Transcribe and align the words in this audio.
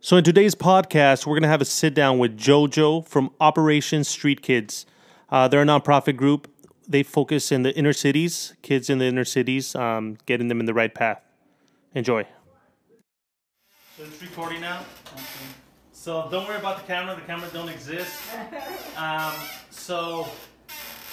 So, 0.00 0.16
in 0.16 0.22
today's 0.22 0.54
podcast, 0.54 1.26
we're 1.26 1.34
going 1.34 1.42
to 1.42 1.48
have 1.48 1.60
a 1.60 1.64
sit 1.64 1.92
down 1.92 2.20
with 2.20 2.38
JoJo 2.38 3.04
from 3.04 3.32
Operation 3.40 4.04
Street 4.04 4.42
Kids. 4.42 4.86
Uh, 5.28 5.48
they're 5.48 5.62
a 5.62 5.64
nonprofit 5.64 6.16
group. 6.16 6.48
They 6.86 7.02
focus 7.02 7.50
in 7.50 7.64
the 7.64 7.76
inner 7.76 7.92
cities, 7.92 8.54
kids 8.62 8.88
in 8.88 8.98
the 8.98 9.06
inner 9.06 9.24
cities, 9.24 9.74
um, 9.74 10.16
getting 10.24 10.46
them 10.46 10.60
in 10.60 10.66
the 10.66 10.72
right 10.72 10.94
path. 10.94 11.20
Enjoy. 11.96 12.24
So, 13.96 14.04
it's 14.04 14.22
recording 14.22 14.60
now. 14.60 14.84
So, 15.90 16.28
don't 16.30 16.46
worry 16.46 16.58
about 16.58 16.78
the 16.80 16.86
camera. 16.86 17.16
The 17.16 17.22
camera 17.22 17.48
don't 17.52 17.68
exist. 17.68 18.20
Um, 18.96 19.32
so, 19.70 20.26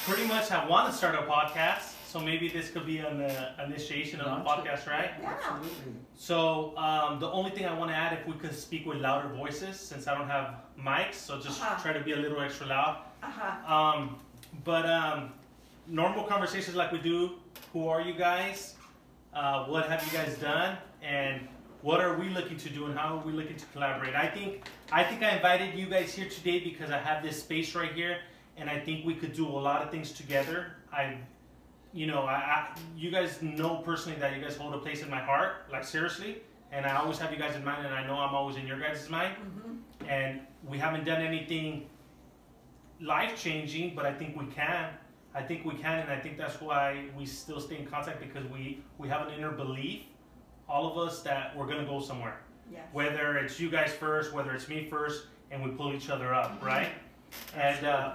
pretty 0.08 0.28
much, 0.28 0.52
I 0.52 0.68
want 0.68 0.92
to 0.92 0.98
start 0.98 1.14
a 1.14 1.20
podcast. 1.20 1.95
So 2.16 2.22
maybe 2.22 2.48
this 2.48 2.72
could 2.72 2.86
be 2.86 3.00
an 3.00 3.20
uh, 3.20 3.62
initiation 3.68 4.22
of 4.22 4.42
the 4.42 4.50
podcast, 4.50 4.88
right? 4.88 5.12
Yeah. 5.22 5.34
Absolutely. 5.34 5.96
So 6.16 6.74
um, 6.78 7.20
the 7.20 7.30
only 7.30 7.52
thing 7.52 7.66
I 7.66 7.78
want 7.78 7.92
to 7.92 7.98
add, 7.98 8.14
if 8.18 8.26
we 8.26 8.32
could 8.36 8.56
speak 8.56 8.86
with 8.86 9.00
louder 9.00 9.28
voices, 9.36 9.78
since 9.78 10.08
I 10.08 10.18
don't 10.18 10.30
have 10.30 10.62
mics, 10.80 11.16
so 11.16 11.42
just 11.42 11.62
Uh-huh. 11.62 11.76
try 11.84 11.92
to 11.92 12.00
be 12.00 12.14
a 12.14 12.16
little 12.16 12.40
extra 12.40 12.68
loud. 12.68 13.00
Uh-huh. 13.22 13.76
Um, 13.76 14.16
but 14.64 14.86
um, 14.86 15.34
normal 15.88 16.24
conversations 16.24 16.74
like 16.78 16.94
we 16.94 17.00
do. 17.00 17.32
Who 17.74 17.90
are 17.90 18.00
you 18.00 18.14
guys? 18.14 18.76
Uh, 19.34 19.66
what 19.66 19.90
have 19.90 20.02
you 20.08 20.14
guys 20.18 20.38
done? 20.38 20.78
And 21.04 21.50
what 21.82 22.00
are 22.00 22.16
we 22.18 22.30
looking 22.30 22.56
to 22.66 22.70
do? 22.70 22.86
And 22.86 22.98
how 22.98 23.18
are 23.18 23.24
we 23.26 23.34
looking 23.34 23.58
to 23.58 23.66
collaborate? 23.74 24.16
I 24.16 24.28
think 24.28 24.70
I 24.90 25.04
think 25.04 25.22
I 25.22 25.32
invited 25.36 25.78
you 25.78 25.88
guys 25.88 26.14
here 26.16 26.30
today 26.30 26.60
because 26.70 26.92
I 26.92 26.98
have 27.10 27.22
this 27.28 27.38
space 27.44 27.76
right 27.76 27.92
here, 27.92 28.20
and 28.56 28.70
I 28.70 28.80
think 28.80 29.06
we 29.06 29.16
could 29.16 29.34
do 29.34 29.46
a 29.60 29.60
lot 29.70 29.82
of 29.84 29.92
things 29.92 30.14
together. 30.14 30.60
I, 30.94 31.18
you 31.96 32.06
know, 32.08 32.24
I, 32.24 32.34
I 32.36 32.68
you 32.98 33.10
guys 33.10 33.42
know 33.42 33.78
personally 33.78 34.20
that 34.20 34.36
you 34.36 34.42
guys 34.44 34.56
hold 34.58 34.74
a 34.74 34.80
place 34.80 35.02
in 35.02 35.10
my 35.10 35.22
heart, 35.22 35.52
like 35.72 35.84
seriously. 35.86 36.42
And 36.72 36.86
I 36.86 36.98
always 36.98 37.18
have 37.20 37.32
you 37.32 37.38
guys 37.38 37.56
in 37.56 37.64
mind, 37.64 37.86
and 37.86 37.96
I 37.96 38.06
know 38.06 38.16
I'm 38.16 38.36
always 38.36 38.58
in 38.58 38.68
your 38.68 38.80
guys' 38.80 39.10
mind. 39.10 39.34
Mm-hmm. 39.38 40.10
And 40.10 40.42
we 40.68 40.78
haven't 40.78 41.06
done 41.06 41.22
anything 41.22 41.88
life 43.02 43.34
changing, 43.42 43.96
but 43.96 44.06
I 44.06 44.14
think 44.14 44.38
we 44.38 44.46
can. 44.48 44.90
I 45.34 45.42
think 45.42 45.66
we 45.66 45.76
can, 45.76 46.00
and 46.00 46.10
I 46.12 46.20
think 46.20 46.38
that's 46.38 46.60
why 46.62 47.06
we 47.18 47.26
still 47.26 47.60
stay 47.62 47.78
in 47.78 47.86
contact 47.86 48.20
because 48.20 48.46
we 48.52 48.82
we 48.98 49.08
have 49.08 49.28
an 49.28 49.34
inner 49.34 49.52
belief, 49.52 50.02
all 50.68 50.92
of 50.92 50.98
us, 50.98 51.22
that 51.24 51.56
we're 51.56 51.68
gonna 51.68 51.86
go 51.86 52.02
somewhere. 52.02 52.38
Yes. 52.72 52.82
Whether 52.94 53.38
it's 53.38 53.60
you 53.60 53.70
guys 53.70 53.92
first, 53.94 54.34
whether 54.34 54.52
it's 54.54 54.68
me 54.68 54.88
first, 54.90 55.28
and 55.52 55.64
we 55.64 55.72
pull 55.72 55.94
each 55.94 56.10
other 56.10 56.34
up, 56.34 56.52
Mm-hmm. 56.58 56.66
right? 56.66 56.90
And 57.56 57.86
uh, 57.86 58.14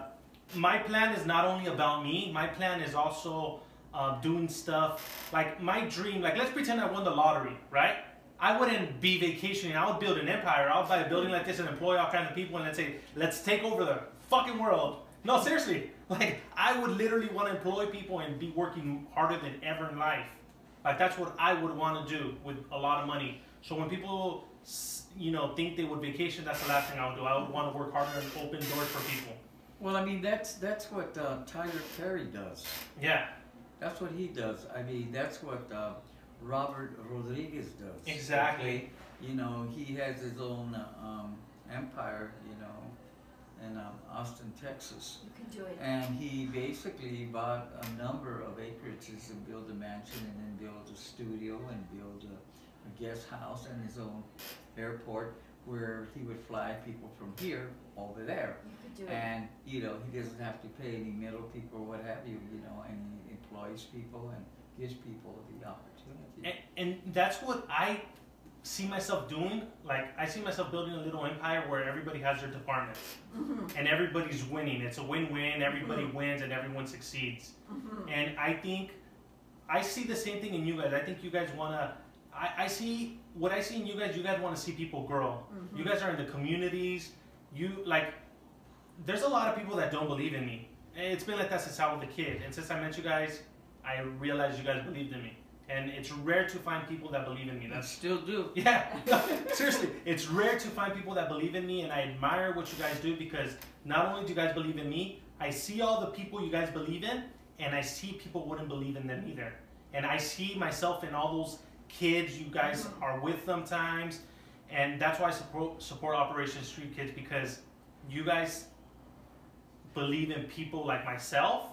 my 0.55 0.79
plan 0.79 1.15
is 1.15 1.25
not 1.27 1.45
only 1.45 1.67
about 1.67 2.03
me. 2.05 2.31
My 2.33 2.47
plan 2.47 2.81
is 2.81 2.95
also 2.95 3.61
uh, 3.93 4.21
doing 4.21 4.49
stuff 4.49 5.29
like 5.33 5.61
my 5.61 5.85
dream. 5.87 6.23
Like 6.23 6.37
let's 6.37 6.51
pretend 6.51 6.81
I 6.81 6.91
won 6.91 7.05
the 7.05 7.11
lottery, 7.11 7.57
right? 7.71 7.97
I 8.39 8.59
wouldn't 8.59 9.01
be 9.01 9.19
vacationing. 9.19 9.77
I 9.77 9.87
would 9.91 10.01
build 10.01 10.17
an 10.17 10.29
empire. 10.29 10.71
I 10.71 10.79
would 10.81 10.89
buy 10.89 10.99
a 10.99 11.09
building 11.09 11.31
like 11.31 11.45
this 11.45 11.59
and 11.59 11.69
employ 11.69 11.99
all 11.99 12.11
kinds 12.11 12.31
of 12.31 12.35
people, 12.35 12.57
and 12.57 12.65
let's 12.65 12.79
say, 12.79 12.97
let's 13.15 13.43
take 13.43 13.63
over 13.63 13.85
the 13.85 14.01
fucking 14.31 14.59
world. 14.59 15.03
No, 15.25 15.43
seriously. 15.43 15.91
Like 16.11 16.41
I 16.57 16.77
would 16.77 16.91
literally 16.97 17.29
want 17.29 17.47
to 17.51 17.55
employ 17.55 17.87
people 17.87 18.19
and 18.19 18.37
be 18.37 18.51
working 18.51 19.07
harder 19.15 19.39
than 19.39 19.63
ever 19.63 19.89
in 19.89 19.97
life. 19.97 20.27
Like 20.85 20.99
that's 20.99 21.17
what 21.17 21.33
I 21.39 21.55
would 21.55 21.77
want 21.77 22.09
to 22.09 22.19
do 22.19 22.35
with 22.43 22.57
a 22.73 22.77
lot 22.77 23.01
of 23.01 23.07
money. 23.07 23.41
So 23.63 23.77
when 23.77 23.89
people, 23.89 24.49
you 25.17 25.31
know, 25.31 25.55
think 25.55 25.77
they 25.77 25.85
would 25.85 26.01
vacation, 26.01 26.45
that's 26.45 26.61
the 26.63 26.69
last 26.69 26.91
thing 26.91 26.99
I 26.99 27.07
would 27.09 27.15
do. 27.15 27.23
I 27.23 27.41
would 27.41 27.49
want 27.49 27.73
to 27.73 27.79
work 27.79 27.93
harder 27.93 28.11
and 28.19 28.27
open 28.39 28.59
doors 28.59 28.89
for 28.89 29.09
people. 29.09 29.37
Well, 29.79 29.95
I 29.95 30.05
mean, 30.05 30.21
that's 30.21 30.55
that's 30.55 30.91
what 30.91 31.17
uh, 31.17 31.39
Tyler 31.47 31.81
Perry 31.97 32.25
does. 32.25 32.67
Yeah, 33.01 33.29
That's 33.81 34.01
what 34.01 34.13
he 34.13 34.27
does. 34.27 34.67
I 34.75 34.83
mean, 34.83 35.09
that's 35.11 35.43
what 35.43 35.71
uh, 35.75 35.95
Robert 36.43 36.99
Rodriguez 37.11 37.67
does. 37.81 38.01
Exactly. 38.15 38.91
You 39.21 39.35
know, 39.35 39.67
he 39.75 39.95
has 39.95 40.21
his 40.21 40.39
own 40.41 40.75
uh, 40.75 41.07
um, 41.07 41.37
empire. 41.73 42.33
You 42.47 42.57
know, 42.61 43.69
in 43.71 43.77
um, 43.77 43.93
Austin, 44.11 44.51
Texas, 44.63 45.19
You 45.25 45.31
can 45.37 45.59
do 45.59 45.67
it. 45.67 45.77
and 45.83 46.05
he 46.17 46.47
basically 46.47 47.27
bought 47.27 47.69
a 47.83 48.03
number 48.03 48.41
of 48.43 48.57
acreages 48.59 49.31
and 49.31 49.47
built 49.49 49.69
a 49.71 49.75
mansion, 49.75 50.21
and 50.25 50.37
then 50.59 50.67
built 50.67 50.89
a 50.93 50.97
studio 50.99 51.59
and 51.71 51.99
built 51.99 52.25
a, 52.25 52.37
a 52.89 52.91
guest 53.11 53.29
house 53.29 53.67
and 53.71 53.85
his 53.85 53.99
own 53.99 54.23
airport 54.79 55.35
where 55.67 56.09
he 56.17 56.23
would 56.23 56.41
fly 56.41 56.75
people 56.87 57.11
from 57.19 57.35
here 57.39 57.69
over 57.99 58.25
there. 58.25 58.57
You 58.65 58.77
could 58.83 58.97
do 58.97 59.13
it. 59.13 59.15
And, 59.15 59.47
you 59.67 59.83
know, 59.83 59.97
he 60.11 60.19
doesn't 60.19 60.41
have 60.41 60.61
to 60.63 60.69
pay 60.81 60.97
any 60.97 61.11
middle 61.13 61.43
people 61.53 61.81
or 61.81 61.85
what 61.85 62.01
have 62.03 62.27
you, 62.27 62.41
you 62.51 62.61
know, 62.63 62.83
and 62.89 62.99
he 63.29 63.30
employs 63.51 63.85
people 63.85 64.33
and 64.35 64.45
gives 64.79 64.95
people 64.95 65.43
the 65.61 65.67
opportunity. 65.67 66.59
and, 66.77 66.95
and 67.05 67.13
that's 67.15 67.39
what 67.43 67.67
I 67.69 68.01
see 68.63 68.87
myself 68.87 69.29
doing. 69.29 69.63
Like 69.85 70.07
I 70.19 70.27
see 70.27 70.41
myself 70.41 70.71
building 70.71 70.95
a 70.95 71.01
little 71.01 71.25
empire 71.25 71.65
where 71.69 71.85
everybody 71.89 72.19
has 72.21 72.41
their 72.41 72.51
department 72.51 72.99
Mm-hmm. 73.37 73.79
and 73.79 73.87
everybody's 73.87 74.43
winning. 74.45 74.83
It's 74.83 74.99
a 74.99 75.03
win-win. 75.05 75.63
Everybody 75.63 76.05
wins 76.07 76.43
and 76.43 76.53
everyone 76.53 76.85
succeeds. 76.87 77.53
Mm-hmm. 77.73 78.09
And 78.09 78.37
I 78.39 78.55
think 78.55 78.91
I 79.69 79.83
see 79.83 80.03
the 80.05 80.17
same 80.17 80.41
thing 80.41 80.55
in 80.55 80.67
you 80.67 80.75
guys. 80.81 80.93
I 80.93 80.99
think 81.01 81.23
you 81.23 81.31
guys 81.31 81.49
wanna. 81.57 81.95
I, 82.35 82.65
I 82.65 82.67
see 82.67 83.21
what 83.35 83.53
I 83.53 83.61
see 83.61 83.77
in 83.81 83.87
you 83.87 83.95
guys. 83.95 84.17
You 84.17 84.25
guys 84.25 84.41
want 84.41 84.57
to 84.57 84.61
see 84.61 84.73
people 84.73 85.05
grow. 85.07 85.45
Mm-hmm. 85.55 85.77
You 85.79 85.85
guys 85.85 86.03
are 86.03 86.11
in 86.11 86.17
the 86.17 86.31
communities. 86.31 87.13
You 87.55 87.71
like. 87.87 88.15
There's 89.07 89.23
a 89.23 89.29
lot 89.29 89.47
of 89.49 89.57
people 89.57 89.77
that 89.77 89.93
don't 89.93 90.09
believe 90.09 90.35
in 90.35 90.45
me. 90.45 90.69
It's 91.01 91.25
been 91.25 91.39
like 91.39 91.51
that 91.51 91.61
since 91.61 91.81
I 91.81 91.93
was 91.93 92.03
a 92.03 92.07
kid. 92.07 92.43
And 92.45 92.55
since 92.55 92.71
I 92.71 92.79
met 92.81 92.97
you 92.97 93.03
guys, 93.03 93.41
I 93.85 94.01
realized 94.01 94.59
you 94.59 94.65
guys 94.65 94.85
believed 94.85 95.13
in 95.15 95.23
me. 95.23 95.37
And 95.69 95.89
it's 95.91 96.11
rare 96.11 96.49
to 96.49 96.59
find 96.59 96.87
people 96.89 97.11
that 97.13 97.25
believe 97.25 97.49
in 97.49 97.59
me. 97.59 97.69
That's 97.73 97.89
still 97.89 98.21
do. 98.21 98.51
yeah, 98.55 98.89
seriously, 99.53 99.89
it's 100.05 100.29
rare 100.29 100.59
to 100.59 100.69
find 100.69 100.95
people 100.95 101.15
that 101.15 101.29
believe 101.29 101.55
in 101.55 101.65
me, 101.65 101.83
and 101.83 101.93
I 101.93 102.03
admire 102.03 102.53
what 102.55 102.73
you 102.73 102.79
guys 102.83 102.99
do 103.01 103.17
because 103.17 103.51
not 103.85 104.07
only 104.07 104.23
do 104.25 104.31
you 104.31 104.35
guys 104.35 104.53
believe 104.53 104.79
in 104.79 104.89
me, 104.89 105.23
I 105.39 105.51
see 105.51 105.81
all 105.81 106.01
the 106.01 106.09
people 106.09 106.45
you 106.45 106.51
guys 106.51 106.71
believe 106.71 107.05
in, 107.05 107.23
and 107.61 107.75
I 107.75 107.83
see 107.83 108.13
people 108.15 108.47
wouldn't 108.49 108.69
believe 108.69 108.97
in 108.97 109.07
them 109.07 109.25
either. 109.31 109.53
And 109.95 110.05
I 110.05 110.17
see 110.17 110.57
myself 110.57 111.05
in 111.05 111.15
all 111.15 111.39
those 111.39 111.59
kids 111.89 112.37
you 112.37 112.47
guys 112.47 112.85
mm-hmm. 112.85 113.03
are 113.03 113.21
with 113.21 113.45
sometimes, 113.47 114.21
and 114.71 115.01
that's 115.01 115.21
why 115.21 115.29
I 115.29 115.31
support 115.31 115.81
support 115.81 116.17
Operation 116.17 116.65
Street 116.65 116.97
Kids 116.97 117.13
because 117.15 117.61
you 118.09 118.25
guys 118.25 118.67
believe 119.95 120.31
in 120.31 120.45
people 120.45 120.87
like 120.87 121.05
myself. 121.05 121.67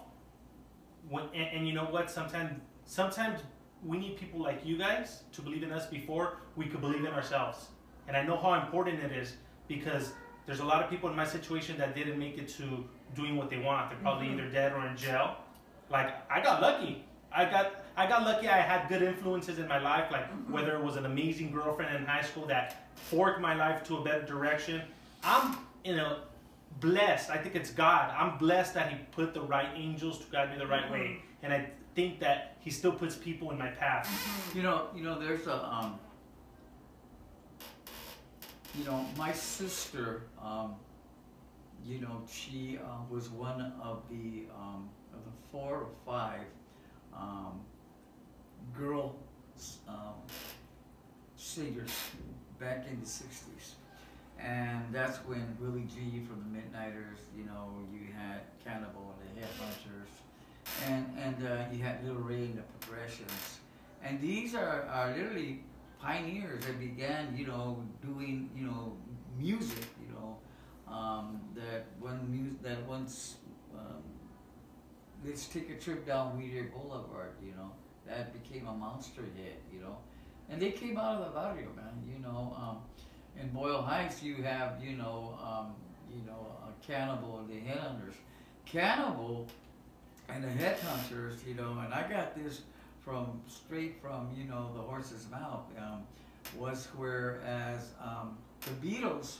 When, 1.09 1.25
and, 1.33 1.57
and 1.57 1.67
you 1.67 1.73
know 1.73 1.85
what? 1.85 2.09
Sometimes 2.09 2.51
sometimes 2.85 3.41
we 3.85 3.97
need 3.97 4.17
people 4.17 4.39
like 4.39 4.65
you 4.65 4.77
guys 4.77 5.23
to 5.33 5.41
believe 5.41 5.63
in 5.63 5.71
us 5.71 5.85
before 5.85 6.37
we 6.55 6.65
could 6.65 6.81
believe 6.81 7.05
in 7.05 7.13
ourselves. 7.13 7.67
And 8.07 8.17
I 8.17 8.23
know 8.23 8.37
how 8.37 8.53
important 8.53 9.03
it 9.03 9.11
is 9.11 9.33
because 9.67 10.13
there's 10.45 10.61
a 10.61 10.65
lot 10.65 10.83
of 10.83 10.89
people 10.89 11.09
in 11.09 11.15
my 11.15 11.25
situation 11.25 11.77
that 11.77 11.93
didn't 11.93 12.17
make 12.17 12.37
it 12.37 12.47
to 12.49 12.85
doing 13.15 13.35
what 13.35 13.49
they 13.49 13.57
want. 13.57 13.89
They're 13.89 13.99
probably 13.99 14.27
mm-hmm. 14.27 14.39
either 14.39 14.49
dead 14.49 14.73
or 14.73 14.85
in 14.87 14.95
jail. 14.95 15.35
Like 15.89 16.09
I 16.31 16.41
got 16.41 16.61
lucky. 16.61 17.03
I 17.31 17.45
got 17.45 17.83
I 17.95 18.07
got 18.07 18.23
lucky. 18.23 18.47
I 18.47 18.57
had 18.57 18.87
good 18.87 19.01
influences 19.01 19.59
in 19.59 19.67
my 19.67 19.79
life, 19.79 20.11
like 20.11 20.31
mm-hmm. 20.31 20.51
whether 20.51 20.75
it 20.75 20.83
was 20.83 20.95
an 20.95 21.05
amazing 21.05 21.51
girlfriend 21.51 21.95
in 21.95 22.05
high 22.05 22.21
school 22.21 22.45
that 22.47 22.87
forked 22.95 23.41
my 23.41 23.53
life 23.53 23.83
to 23.87 23.97
a 23.97 24.03
better 24.03 24.25
direction. 24.25 24.81
I'm 25.23 25.57
you 25.83 25.95
know 25.95 26.19
blessed. 26.79 27.29
I 27.29 27.37
think 27.37 27.55
it's 27.55 27.69
God. 27.71 28.13
I'm 28.15 28.37
blessed 28.37 28.73
that 28.75 28.91
He 28.91 28.97
put 29.11 29.33
the 29.33 29.41
right 29.41 29.69
angels 29.75 30.19
to 30.19 30.31
guide 30.31 30.51
me 30.51 30.57
the 30.57 30.67
right 30.67 30.89
way, 30.91 31.17
and 31.43 31.53
I 31.53 31.69
think 31.95 32.19
that 32.19 32.57
He 32.59 32.69
still 32.71 32.91
puts 32.91 33.15
people 33.15 33.51
in 33.51 33.57
my 33.57 33.69
path. 33.69 34.07
You 34.55 34.63
know, 34.63 34.87
you 34.95 35.03
know, 35.03 35.19
there's 35.19 35.47
a, 35.47 35.65
um, 35.65 35.99
you 38.77 38.85
know, 38.85 39.05
my 39.17 39.31
sister, 39.33 40.23
um, 40.43 40.75
you 41.85 41.99
know, 42.01 42.21
she 42.29 42.77
uh, 42.83 43.03
was 43.09 43.29
one 43.29 43.73
of 43.81 44.03
the 44.09 44.45
um, 44.55 44.89
of 45.13 45.23
the 45.23 45.31
four 45.51 45.77
or 45.77 45.89
five 46.05 46.41
um, 47.15 47.61
girl 48.77 49.15
um, 49.87 50.13
singers 51.35 51.91
back 52.59 52.85
in 52.89 52.99
the 52.99 53.05
'60s, 53.05 53.73
and 54.39 54.85
that's 54.91 55.17
when 55.19 55.57
Willie 55.59 55.87
G 55.87 56.21
from 56.27 56.43
the 56.45 56.59
Midniters, 56.59 57.19
you 57.35 57.45
know, 57.45 57.71
you 57.91 58.13
had 58.13 58.41
Cannibal 58.63 59.15
and 59.19 59.35
the 59.35 59.41
Headhunters, 59.41 60.11
and 60.87 61.05
and 61.17 61.47
uh, 61.47 61.65
you 61.71 61.83
had 61.83 62.03
Little 62.03 62.21
Ray 62.21 62.45
and 62.45 62.57
the 62.57 62.63
Progressions, 62.79 63.59
and 64.03 64.19
these 64.21 64.55
are, 64.55 64.83
are 64.83 65.15
literally 65.15 65.63
pioneers 65.99 66.63
that 66.65 66.79
began, 66.79 67.35
you 67.35 67.47
know, 67.47 67.83
doing 68.05 68.49
you 68.55 68.65
know 68.67 68.93
music, 69.37 69.85
you 70.01 70.13
know, 70.13 70.37
um, 70.93 71.41
that 71.55 71.85
when 71.99 72.17
mu- 72.29 72.57
that 72.61 72.85
once 72.87 73.37
um, 73.77 74.03
let's 75.25 75.47
take 75.47 75.69
a 75.69 75.75
trip 75.75 76.05
down 76.05 76.37
Whittier 76.37 76.71
Boulevard, 76.73 77.33
you 77.43 77.53
know, 77.53 77.71
that 78.07 78.33
became 78.33 78.67
a 78.67 78.73
monster 78.73 79.21
hit, 79.35 79.61
you 79.73 79.79
know, 79.79 79.97
and 80.49 80.61
they 80.61 80.71
came 80.71 80.97
out 80.97 81.21
of 81.21 81.25
the 81.25 81.31
barrio, 81.31 81.69
man, 81.75 82.03
you 82.07 82.19
know. 82.19 82.55
Um, 82.57 82.77
in 83.39 83.49
Boyle 83.49 83.81
Heights, 83.81 84.21
you 84.23 84.35
have, 84.43 84.83
you 84.83 84.97
know, 84.97 85.37
um, 85.41 85.73
you 86.11 86.25
know, 86.25 86.47
Cannibal 86.85 87.39
and 87.39 87.49
the 87.49 87.69
Headhunters. 87.69 88.15
Cannibal 88.65 89.47
and 90.29 90.43
the 90.43 90.47
Headhunters, 90.47 91.45
you 91.45 91.53
know, 91.53 91.77
and 91.83 91.93
I 91.93 92.07
got 92.09 92.35
this 92.35 92.61
from 93.03 93.41
straight 93.47 94.01
from, 94.01 94.29
you 94.37 94.45
know, 94.45 94.71
the 94.75 94.81
horse's 94.81 95.29
mouth. 95.29 95.63
Um, 95.77 96.03
was 96.55 96.87
whereas 96.95 97.91
um, 98.01 98.37
the 98.61 98.87
Beatles, 98.87 99.37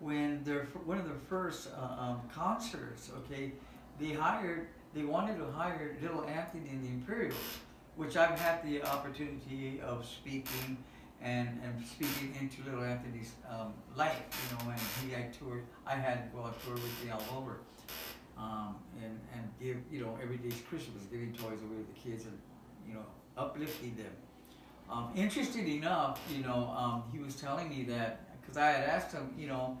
when 0.00 0.42
their 0.44 0.64
one 0.84 0.98
of 0.98 1.06
their 1.06 1.14
first 1.28 1.68
uh, 1.76 2.00
um, 2.00 2.20
concerts, 2.34 3.10
okay, 3.18 3.52
they 3.98 4.12
hired 4.12 4.66
they 4.94 5.04
wanted 5.04 5.38
to 5.38 5.50
hire 5.52 5.96
Little 6.02 6.24
Anthony 6.24 6.68
and 6.68 6.84
the 6.84 6.88
Imperials, 6.88 7.36
which 7.96 8.16
I've 8.16 8.38
had 8.38 8.62
the 8.64 8.82
opportunity 8.82 9.80
of 9.80 10.04
speaking 10.06 10.76
and, 11.22 11.60
and 11.62 11.86
speaking 11.86 12.34
into 12.40 12.62
Little 12.68 12.84
Anthony's 12.84 13.32
um, 13.48 13.72
life, 13.96 14.22
you 14.30 14.56
know, 14.56 14.70
and 14.72 14.80
he 15.04 15.14
had 15.14 15.32
toured, 15.32 15.64
I 15.86 15.94
had 15.94 16.32
go 16.32 16.40
on 16.40 16.54
tour 16.64 16.74
with 16.74 17.04
me 17.04 17.10
all 17.10 17.38
over, 17.38 17.60
um, 18.36 18.76
and, 19.02 19.18
and 19.34 19.48
give, 19.60 19.76
you 19.90 20.04
know, 20.04 20.18
every 20.22 20.36
day's 20.36 20.60
Christmas, 20.68 21.04
giving 21.10 21.32
toys 21.32 21.60
away 21.62 21.82
to 21.82 21.86
the 21.94 22.10
kids 22.10 22.24
and, 22.24 22.38
you 22.88 22.94
know, 22.94 23.04
uplifting 23.36 23.94
them. 23.96 24.12
Um, 24.90 25.10
interesting 25.14 25.68
enough, 25.68 26.20
you 26.34 26.42
know, 26.42 26.74
um, 26.76 27.04
he 27.12 27.18
was 27.18 27.36
telling 27.36 27.68
me 27.68 27.84
that, 27.84 28.40
because 28.40 28.56
I 28.56 28.66
had 28.66 28.88
asked 28.88 29.12
him, 29.12 29.32
you 29.38 29.46
know, 29.46 29.78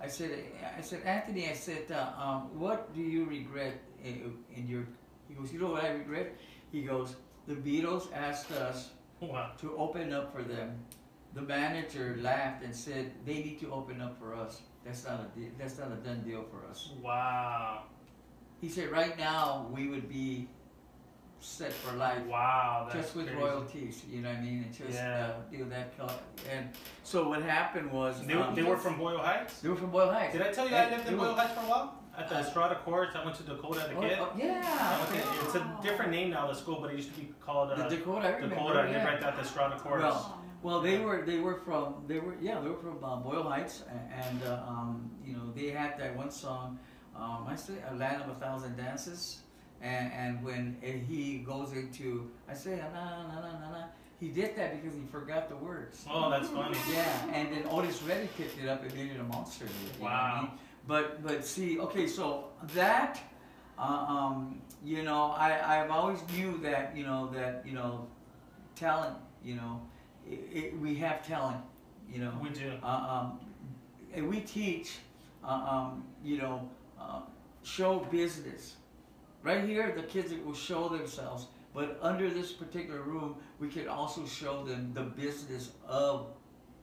I 0.00 0.06
said, 0.06 0.30
I 0.76 0.80
said, 0.80 1.02
Anthony, 1.04 1.48
I 1.48 1.54
said, 1.54 1.90
uh, 1.90 2.20
um, 2.20 2.58
what 2.58 2.94
do 2.94 3.00
you 3.00 3.24
regret 3.24 3.80
in, 4.02 4.34
in 4.54 4.68
your, 4.68 4.86
he 5.28 5.34
goes, 5.34 5.52
you 5.52 5.58
know 5.58 5.70
what 5.70 5.84
I 5.84 5.90
regret? 5.90 6.34
He 6.70 6.82
goes, 6.82 7.16
the 7.46 7.54
Beatles 7.54 8.12
asked 8.12 8.52
us 8.52 8.90
Wow. 9.32 9.50
to 9.58 9.76
open 9.76 10.12
up 10.12 10.32
for 10.32 10.42
them. 10.42 10.78
The 11.34 11.42
manager 11.42 12.16
laughed 12.20 12.62
and 12.64 12.74
said, 12.74 13.12
"They 13.24 13.34
need 13.42 13.58
to 13.60 13.72
open 13.72 14.00
up 14.00 14.18
for 14.18 14.34
us. 14.34 14.62
That's 14.84 15.04
not 15.04 15.20
a 15.20 15.38
de- 15.38 15.50
that's 15.58 15.78
not 15.78 15.90
a 15.92 15.96
done 15.96 16.22
deal 16.22 16.44
for 16.44 16.64
us." 16.70 16.90
Wow. 17.02 17.82
He 18.60 18.68
said, 18.68 18.90
"Right 18.90 19.18
now 19.18 19.68
we 19.72 19.88
would 19.88 20.08
be 20.08 20.48
set 21.40 21.72
for 21.72 21.94
life, 21.96 22.24
Wow. 22.24 22.88
Just 22.90 23.14
with 23.14 23.26
crazy. 23.26 23.38
royalties. 23.42 24.02
You 24.08 24.22
know 24.22 24.30
what 24.30 24.38
I 24.38 24.40
mean? 24.40 24.62
And 24.64 24.72
just 24.72 24.92
Yeah. 24.94 25.26
uh, 25.36 25.50
do 25.50 25.64
that. 25.64 25.94
Color. 25.98 26.14
And 26.50 26.70
so 27.02 27.28
what 27.28 27.42
happened 27.42 27.92
was 27.92 28.24
They, 28.26 28.32
um, 28.32 28.54
they 28.54 28.62
were 28.62 28.78
from 28.78 28.96
Boyle 28.96 29.18
Heights. 29.18 29.60
they 29.60 29.68
were 29.68 29.76
from 29.76 29.90
Boyle 29.90 30.10
Heights. 30.10 30.32
Did 30.32 30.40
I 30.42 30.52
tell 30.52 30.64
you 30.64 30.70
They- 30.70 30.78
I 30.78 30.90
lived 30.90 31.06
in 31.08 31.16
Boyle 31.18 31.34
Heights 31.34 31.52
for 31.52 31.60
a 31.60 31.64
while? 31.68 32.03
At 32.16 32.28
the 32.28 32.36
Estrada 32.36 32.76
Courts. 32.84 33.16
I 33.16 33.24
went 33.24 33.36
to 33.38 33.42
Dakota 33.42 33.82
as 33.84 33.90
a 33.90 33.96
Oh, 33.96 34.00
kid. 34.00 34.18
oh, 34.20 34.32
yeah. 34.36 35.06
it's 35.44 35.54
a 35.56 35.78
different 35.82 36.10
name 36.12 36.30
now, 36.30 36.46
the 36.46 36.54
school, 36.54 36.78
but 36.80 36.90
it 36.92 36.96
used 36.96 37.12
to 37.12 37.20
be 37.20 37.32
called 37.44 37.70
uh, 37.72 37.88
The 37.88 37.96
Dakota. 37.96 38.28
I 38.28 38.30
remember. 38.34 38.54
Dakota. 38.54 38.88
Yeah. 38.90 39.26
at 39.28 39.36
the 39.36 39.42
Estrada 39.42 39.78
Courts. 39.78 40.02
Well, 40.02 40.40
Well, 40.62 40.80
they 40.80 40.98
were 40.98 41.22
they 41.26 41.40
were 41.40 41.56
from 41.56 42.04
they 42.06 42.18
were 42.20 42.36
yeah 42.40 42.58
they 42.60 42.70
were 42.70 42.78
from 42.86 43.02
uh, 43.04 43.16
Boyle 43.16 43.42
Heights 43.42 43.82
and 44.24 44.38
uh, 44.44 44.62
um, 44.66 45.10
you 45.26 45.34
know 45.36 45.52
they 45.54 45.68
had 45.70 45.98
that 45.98 46.16
one 46.16 46.30
song 46.30 46.78
um, 47.14 47.44
I 47.46 47.54
say 47.56 47.74
a 47.90 47.94
land 47.94 48.22
of 48.22 48.28
a 48.30 48.34
thousand 48.40 48.76
dances 48.76 49.42
and 49.82 50.10
and 50.22 50.42
when 50.42 50.78
he 51.10 51.44
goes 51.52 51.72
into 51.72 52.30
I 52.48 52.54
say 52.54 52.76
na 52.80 52.88
na 52.96 53.04
na 53.28 53.50
na 53.60 53.68
na 53.76 53.82
he 54.18 54.28
did 54.28 54.56
that 54.56 54.70
because 54.80 54.96
he 54.96 55.04
forgot 55.12 55.50
the 55.50 55.56
words 55.56 56.06
oh, 56.10 56.30
that's 56.30 56.48
funny. 56.48 56.78
yeah 56.90 57.36
and 57.36 57.52
then 57.52 57.64
Otis 57.68 58.00
Reddy 58.02 58.28
picked 58.38 58.56
it 58.62 58.66
up 58.72 58.80
and 58.84 58.94
made 58.94 59.10
it 59.10 59.20
a 59.20 59.24
monster 59.24 59.66
you 59.98 60.04
know 60.04 60.48
what 60.86 60.96
I 60.96 61.02
Wow. 61.02 61.08
mean? 61.08 61.16
but 61.22 61.22
but 61.22 61.44
see 61.44 61.78
okay 61.80 62.06
so 62.06 62.48
that 62.74 63.20
uh, 63.78 63.82
um, 63.82 64.60
you 64.84 65.02
know 65.02 65.34
I 65.36 65.80
I've 65.80 65.90
always 65.90 66.20
knew 66.36 66.58
that 66.58 66.96
you 66.96 67.04
know 67.04 67.30
that 67.34 67.62
you 67.66 67.72
know 67.72 68.06
talent 68.76 69.16
you 69.44 69.54
know 69.56 69.80
it, 70.26 70.40
it, 70.52 70.78
we 70.78 70.94
have 70.96 71.26
talent 71.26 71.60
you 72.12 72.20
know 72.20 72.32
We 72.42 72.50
do. 72.50 72.72
uh, 72.82 72.86
um, 72.86 73.40
and 74.14 74.28
we 74.28 74.40
teach, 74.40 74.98
uh, 75.42 75.48
um, 75.48 76.04
you 76.22 76.38
know, 76.38 76.68
uh, 77.00 77.20
show 77.64 77.98
business. 78.10 78.76
Right 79.42 79.64
here, 79.64 79.92
the 79.96 80.04
kids 80.04 80.32
will 80.44 80.54
show 80.54 80.88
themselves, 80.88 81.48
but 81.74 81.98
under 82.00 82.30
this 82.30 82.52
particular 82.52 83.00
room, 83.02 83.36
we 83.58 83.68
can 83.68 83.88
also 83.88 84.24
show 84.24 84.64
them 84.64 84.92
the 84.94 85.02
business 85.02 85.72
of 85.88 86.28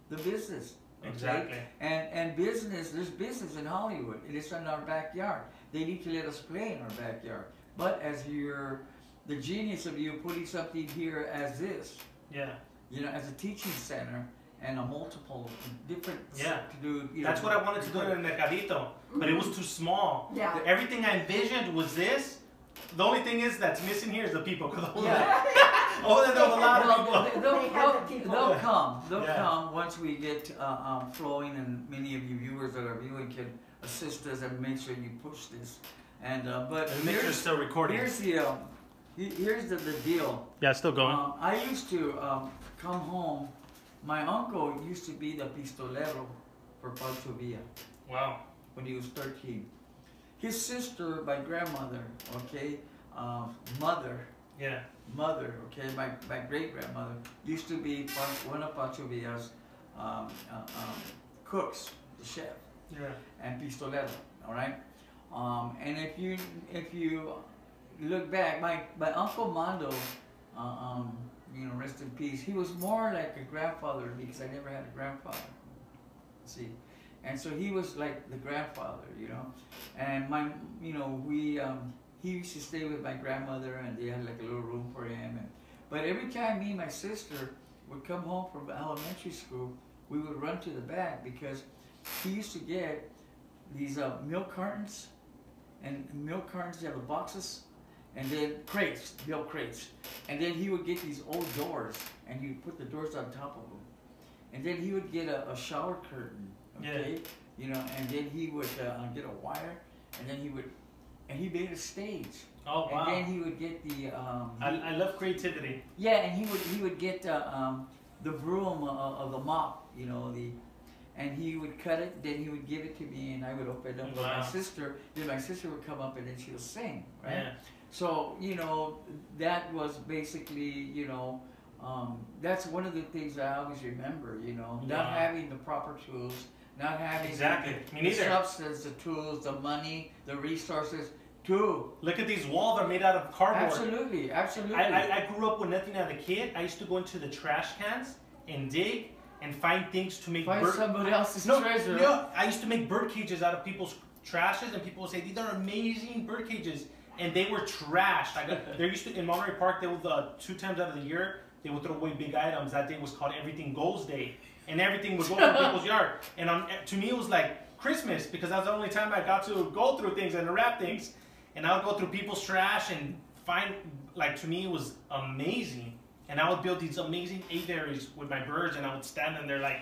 the 0.09 0.18
business. 0.18 0.74
Okay? 1.01 1.09
Exactly. 1.13 1.57
And 1.80 2.07
and 2.13 2.36
business, 2.36 2.92
there's 2.92 3.09
business 3.09 3.56
in 3.57 3.65
Hollywood. 3.65 4.19
It 4.30 4.36
is 4.36 4.51
in 4.51 4.65
our 4.68 4.81
backyard. 4.81 5.42
They 5.74 5.83
need 5.86 6.03
to 6.03 6.09
let 6.12 6.25
us 6.25 6.39
play 6.39 6.74
in 6.75 6.81
our 6.81 6.89
backyard. 7.06 7.45
But 7.77 8.01
as 8.01 8.27
you're, 8.27 8.81
the 9.27 9.36
genius 9.38 9.86
of 9.86 9.98
you 9.98 10.13
putting 10.24 10.45
something 10.45 10.88
here 10.89 11.30
as 11.31 11.59
this, 11.59 11.98
Yeah. 12.33 12.50
you 12.89 13.01
know, 13.01 13.09
as 13.09 13.27
a 13.30 13.31
teaching 13.33 13.71
center 13.71 14.25
and 14.62 14.77
a 14.77 14.86
multiple 14.86 15.50
different 15.88 16.19
Yeah. 16.36 16.59
to 16.71 16.77
do. 16.81 17.09
You 17.15 17.24
That's 17.24 17.42
know, 17.42 17.48
what 17.50 17.57
I 17.57 17.63
wanted 17.63 17.83
to 17.83 17.89
do 17.92 18.01
in 18.01 18.21
Mercadito, 18.21 18.89
but 19.15 19.27
it 19.30 19.33
was 19.36 19.48
too 19.56 19.63
small. 19.63 20.31
Yeah. 20.36 20.59
Everything 20.65 21.06
I 21.06 21.19
envisioned 21.21 21.74
was 21.74 21.95
this. 21.95 22.39
The 22.98 23.03
only 23.03 23.21
thing 23.21 23.39
is 23.42 23.57
that's 23.57 23.81
missing 23.86 24.12
here 24.12 24.25
is 24.25 24.33
the 24.33 24.42
people 24.42 24.68
other 24.75 24.92
than- 24.94 25.03
Yeah. 25.06 25.44
other 26.06 26.27
than 26.27 26.36
there 26.36 26.44
a 26.45 26.56
lot 26.59 26.81
of 26.89 27.06
people. 27.06 27.24
they- 27.24 27.39
they'll, 27.42 27.62
They 27.62 27.69
have 27.69 28.09
the 28.09 28.19
they'll, 28.19 28.31
they'll 28.50 28.59
come. 28.59 29.01
They'll 29.09 29.24
Yeah. 29.24 29.36
come 29.36 29.74
once 29.74 29.98
we 30.00 30.15
get 30.18 30.51
uh, 30.59 30.63
um, 30.89 31.12
flowing, 31.12 31.56
and 31.56 31.89
many 31.89 32.15
of 32.15 32.24
you 32.30 32.38
viewers 32.38 32.74
that 32.74 32.86
are 32.86 33.00
viewing 33.00 33.30
can 33.31 33.48
assist 33.83 34.25
us 34.27 34.42
and 34.42 34.59
make 34.59 34.80
sure 34.80 34.94
you 34.95 35.12
push 35.24 35.45
this. 35.48 35.80
And 36.24 36.48
uh, 36.48 36.68
but 36.69 36.89
And 36.89 37.06
make 37.06 37.15
sure 37.15 37.15
it's 37.15 37.24
here's, 37.24 37.36
still 37.36 37.57
recording. 37.57 37.98
here's 37.98 38.18
the 38.19 38.39
he- 39.18 39.30
here's 39.44 39.69
the, 39.69 39.75
the 39.75 39.94
deal. 40.12 40.48
Yeah, 40.62 40.74
still 40.74 40.92
going. 40.92 41.15
Um, 41.15 41.33
I 41.39 41.62
used 41.63 41.89
to 41.89 42.19
um, 42.21 42.51
come 42.77 43.00
home. 43.00 43.50
My 44.03 44.21
uncle 44.25 44.81
used 44.88 45.06
to 45.06 45.12
be 45.12 45.33
the 45.36 45.45
pistolero 45.45 46.25
for 46.81 46.89
Pancho 46.92 47.31
Villa. 47.39 47.59
Wow. 48.09 48.39
when 48.74 48.86
he 48.86 48.94
was 48.95 49.06
13. 49.07 49.65
His 50.39 50.59
sister, 50.65 51.21
my 51.25 51.38
grandmother, 51.38 52.03
okay, 52.38 52.80
um, 53.15 53.56
mother, 53.80 54.25
Yeah. 54.62 54.80
mother, 55.16 55.56
okay, 55.66 55.90
my, 55.96 56.10
my 56.30 56.40
great 56.40 56.74
grandmother 56.74 57.16
used 57.44 57.68
to 57.69 57.78
be 57.78 58.08
one 58.48 58.62
of 58.62 58.75
Pancho 58.75 59.08
Villa's 59.08 59.50
um, 59.98 60.28
uh, 60.52 60.58
um, 60.58 61.02
cooks, 61.46 61.90
the 62.19 62.25
chef, 62.25 62.54
Yeah. 62.92 63.10
and 63.42 63.60
pistolero, 63.60 64.08
all 64.48 64.54
right. 64.54 64.75
Um, 65.34 65.75
and 65.81 65.98
if 65.98 66.19
you 66.19 66.38
if 66.72 66.94
you 66.94 67.34
look 68.02 68.30
back, 68.31 68.62
my 68.62 68.81
my 69.00 69.12
uncle 69.13 69.48
Mondo, 69.48 69.92
uh, 70.56 70.62
um, 70.62 71.18
you 71.56 71.66
know, 71.66 71.74
rest 71.74 72.02
in 72.02 72.10
peace. 72.12 72.42
He 72.42 72.54
was 72.54 72.74
more 72.75 73.12
like 73.13 73.36
a 73.38 73.46
grandfather 73.50 74.13
because 74.18 74.42
I 74.42 74.48
never 74.48 74.69
had 74.69 74.84
a 74.84 74.94
grandfather. 74.94 75.50
See, 76.46 76.69
and 77.24 77.40
so 77.40 77.50
he 77.50 77.72
was 77.72 77.96
like 77.96 78.30
the 78.30 78.38
grandfather, 78.38 79.08
you 79.19 79.30
know. 79.30 79.46
And 79.98 80.30
my, 80.30 80.50
you 80.81 80.94
know, 80.94 81.22
we 81.25 81.60
um, 81.60 81.94
he 82.22 82.32
used 82.32 82.54
to 82.54 82.60
stay 82.60 82.84
with 82.84 83.02
my 83.02 83.14
grandmother, 83.14 83.76
and 83.76 83.98
they 83.98 84.08
had 84.08 84.26
like 84.26 84.40
a 84.40 84.44
little 84.44 84.62
room 84.62 84.92
for 84.94 85.06
him. 85.06 85.38
And 85.38 85.50
but 85.90 86.06
every 86.06 86.30
time 86.30 86.60
me 86.60 86.70
and 86.70 86.78
my 86.78 86.88
sister 86.88 87.56
would 87.90 88.04
come 88.06 88.22
home 88.22 88.46
from 88.54 88.70
elementary 88.70 89.32
school, 89.32 89.74
we 90.10 90.20
would 90.20 90.42
run 90.42 90.60
to 90.60 90.70
the 90.70 90.82
back 90.82 91.24
because 91.24 91.64
he 92.24 92.30
used 92.32 92.54
to 92.54 92.60
get 92.60 93.10
these 93.75 93.98
uh, 93.98 94.18
milk 94.25 94.54
cartons, 94.54 95.08
and 95.84 96.08
milk 96.13 96.51
cartons 96.51 96.78
they 96.80 96.88
have 96.88 96.96
the 96.96 97.01
boxes, 97.01 97.62
and 98.16 98.30
then 98.30 98.56
crates, 98.66 99.16
milk 99.28 99.50
crates, 99.50 99.88
and 100.30 100.42
then 100.42 100.54
he 100.54 100.70
would 100.70 100.86
get 100.86 101.01
these 101.01 101.24
old 101.28 101.46
doors, 101.56 101.96
and 102.28 102.40
he 102.42 102.48
would 102.48 102.63
put 102.63 102.78
the 102.78 102.86
doors 102.86 103.16
on 103.16 103.32
top 103.32 103.58
of 103.58 103.70
them, 103.70 103.80
and 104.54 104.66
then 104.66 104.78
he 104.78 104.92
would 104.92 105.12
get 105.12 105.28
a, 105.28 105.50
a 105.50 105.56
shower 105.56 105.98
curtain, 106.10 106.51
okay, 106.80 107.20
you 107.58 107.68
know, 107.68 107.84
and 107.98 108.10
then 108.10 108.30
he 108.30 108.48
would 108.48 108.70
uh, 108.86 109.06
get 109.16 109.25
a 109.25 109.46
wire, 109.46 109.78
and 110.20 110.30
then 110.30 110.38
he 110.38 110.50
would, 110.50 110.70
and 111.32 111.40
he 111.40 111.50
made 111.50 111.72
a 111.72 111.76
stage, 111.78 112.28
Oh 112.68 112.88
wow! 112.92 113.06
and 113.08 113.08
then 113.16 113.34
he 113.34 113.40
would 113.40 113.58
get 113.60 113.82
the 113.88 114.12
um, 114.12 114.52
I, 114.62 114.70
I 114.70 114.96
love 114.96 115.18
creativity. 115.18 115.84
yeah, 115.98 116.18
and 116.26 116.32
he 116.38 116.46
would 116.52 116.62
he 116.62 116.82
would 116.82 117.00
get 117.00 117.26
uh, 117.26 117.50
um, 117.54 117.88
the 118.24 118.32
broom 118.32 118.84
uh, 118.84 119.24
of 119.24 119.32
the 119.32 119.40
mop, 119.40 119.88
you 119.98 120.06
know, 120.06 120.32
the, 120.32 120.50
and 121.18 121.32
he 121.42 121.58
would 121.58 121.80
cut 121.80 122.00
it. 122.00 122.22
Then 122.24 122.38
he 122.44 122.50
would 122.50 122.68
give 122.68 122.82
it 122.86 122.98
to 123.00 123.04
me, 123.04 123.34
and 123.34 123.46
I 123.46 123.54
would 123.54 123.68
open 123.68 123.98
it 123.98 124.02
up 124.02 124.14
for 124.16 124.22
my 124.22 124.46
sister. 124.46 124.96
Then 125.16 125.28
my 125.28 125.40
sister 125.40 125.70
would 125.70 125.86
come 125.86 126.00
up, 126.02 126.18
and 126.18 126.28
then 126.28 126.36
she 126.38 126.52
would 126.52 126.60
sing, 126.60 127.06
right? 127.24 127.34
Yeah. 127.34 127.52
So 127.92 128.38
you 128.40 128.56
know, 128.56 129.00
that 129.40 129.74
was 129.74 129.98
basically 129.98 130.70
you 131.00 131.08
know, 131.08 131.42
um, 131.84 132.20
that's 132.42 132.66
one 132.68 132.86
of 132.86 132.94
the 132.94 133.02
things 133.02 133.40
I 133.40 133.58
always 133.58 133.82
remember. 133.84 134.40
You 134.46 134.54
know, 134.54 134.82
not 134.86 135.08
having 135.14 135.50
the 135.50 135.56
proper 135.56 135.98
tools, 136.06 136.34
not 136.80 137.00
having 137.00 137.32
Exactly. 137.32 137.76
the, 137.90 138.02
Me 138.04 138.10
the 138.10 138.16
substance, 138.24 138.84
the 138.84 138.92
tools, 138.92 139.44
the 139.46 139.54
money, 139.54 140.12
the 140.28 140.38
resources 140.38 141.10
to 141.45 141.91
Look 142.01 142.19
at 142.19 142.27
these 142.27 142.45
walls 142.45 142.79
They're 142.79 142.88
made 142.88 143.01
out 143.01 143.15
of 143.15 143.31
cardboard. 143.31 143.65
absolutely, 143.65 144.31
absolutely. 144.31 144.75
I, 144.75 145.07
I, 145.07 145.17
I 145.24 145.25
grew 145.33 145.48
up 145.50 145.60
with 145.60 145.69
nothing 145.69 145.95
as 145.95 146.10
a 146.10 146.15
kid. 146.15 146.53
I 146.55 146.62
used 146.62 146.77
to 146.79 146.86
go 146.86 146.98
into 146.98 147.19
the 147.19 147.27
trash 147.29 147.69
cans 147.79 148.15
and 148.48 148.69
dig 148.69 149.12
and 149.41 149.55
find 149.55 149.89
things 149.91 150.19
to 150.19 150.29
make 150.31 150.45
Find 150.45 150.63
bird. 150.63 150.75
somebody 150.75 151.12
else's 151.12 151.45
no, 151.45 151.60
treasure. 151.62 151.98
no, 151.98 152.27
I 152.36 152.45
used 152.45 152.62
to 152.62 152.67
make 152.67 152.88
bird 152.88 153.10
cages 153.12 153.41
out 153.41 153.55
of 153.55 153.65
people's 153.65 153.95
trashes, 154.25 154.74
and 154.74 154.83
people 154.83 155.01
would 155.01 155.12
say 155.12 155.21
these 155.21 155.38
are 155.38 155.50
amazing 155.51 156.27
bird 156.27 156.48
cages, 156.48 156.86
and 157.17 157.33
they 157.33 157.50
were 157.50 157.62
trashed. 157.62 158.38
I 158.38 158.45
got, 158.48 158.65
there 158.77 158.88
used 158.88 159.03
to 159.05 159.15
in 159.15 159.25
Monterey 159.25 159.55
Park. 159.57 159.81
They 159.81 159.88
would 159.88 160.05
uh, 160.05 160.29
two 160.39 160.53
times 160.53 160.79
out 160.79 160.89
of 160.89 160.95
the 160.95 161.01
year 161.01 161.38
they 161.63 161.69
would 161.69 161.83
throw 161.83 161.95
away 161.95 162.12
big 162.13 162.36
items. 162.36 162.71
That 162.71 162.88
day 162.89 162.98
was 163.00 163.12
called 163.12 163.33
Everything 163.39 163.74
Goes 163.74 164.05
Day, 164.05 164.36
and 164.67 164.79
everything 164.79 165.17
would 165.17 165.27
go 165.27 165.36
from 165.36 165.55
people's 165.65 165.86
yard. 165.86 166.12
And 166.38 166.50
on, 166.50 166.67
to 166.86 166.95
me, 166.95 167.10
it 167.10 167.17
was 167.17 167.29
like 167.29 167.77
Christmas 167.79 168.25
because 168.27 168.50
that 168.50 168.57
was 168.57 168.67
the 168.67 168.74
only 168.74 168.89
time 168.89 169.12
I 169.13 169.21
got 169.21 169.43
to 169.45 169.71
go 169.74 169.98
through 169.98 170.15
things 170.15 170.36
and 170.36 170.51
wrap 170.53 170.79
things. 170.79 171.13
And 171.55 171.65
I 171.65 171.75
would 171.75 171.84
go 171.86 171.93
through 171.93 172.08
people's 172.10 172.43
trash 172.43 172.91
and 172.91 173.15
find 173.46 173.74
like 174.15 174.36
to 174.41 174.48
me 174.48 174.65
it 174.65 174.70
was 174.72 174.93
amazing. 175.10 175.98
and 176.29 176.39
I 176.39 176.50
would 176.50 176.62
build 176.63 176.79
these 176.79 176.98
amazing 176.98 177.43
aviaries 177.51 178.08
with 178.15 178.29
my 178.29 178.39
birds, 178.39 178.77
and 178.77 178.86
I 178.86 178.93
would 178.96 179.03
stand 179.05 179.38
in 179.38 179.48
there 179.48 179.60
like. 179.60 179.79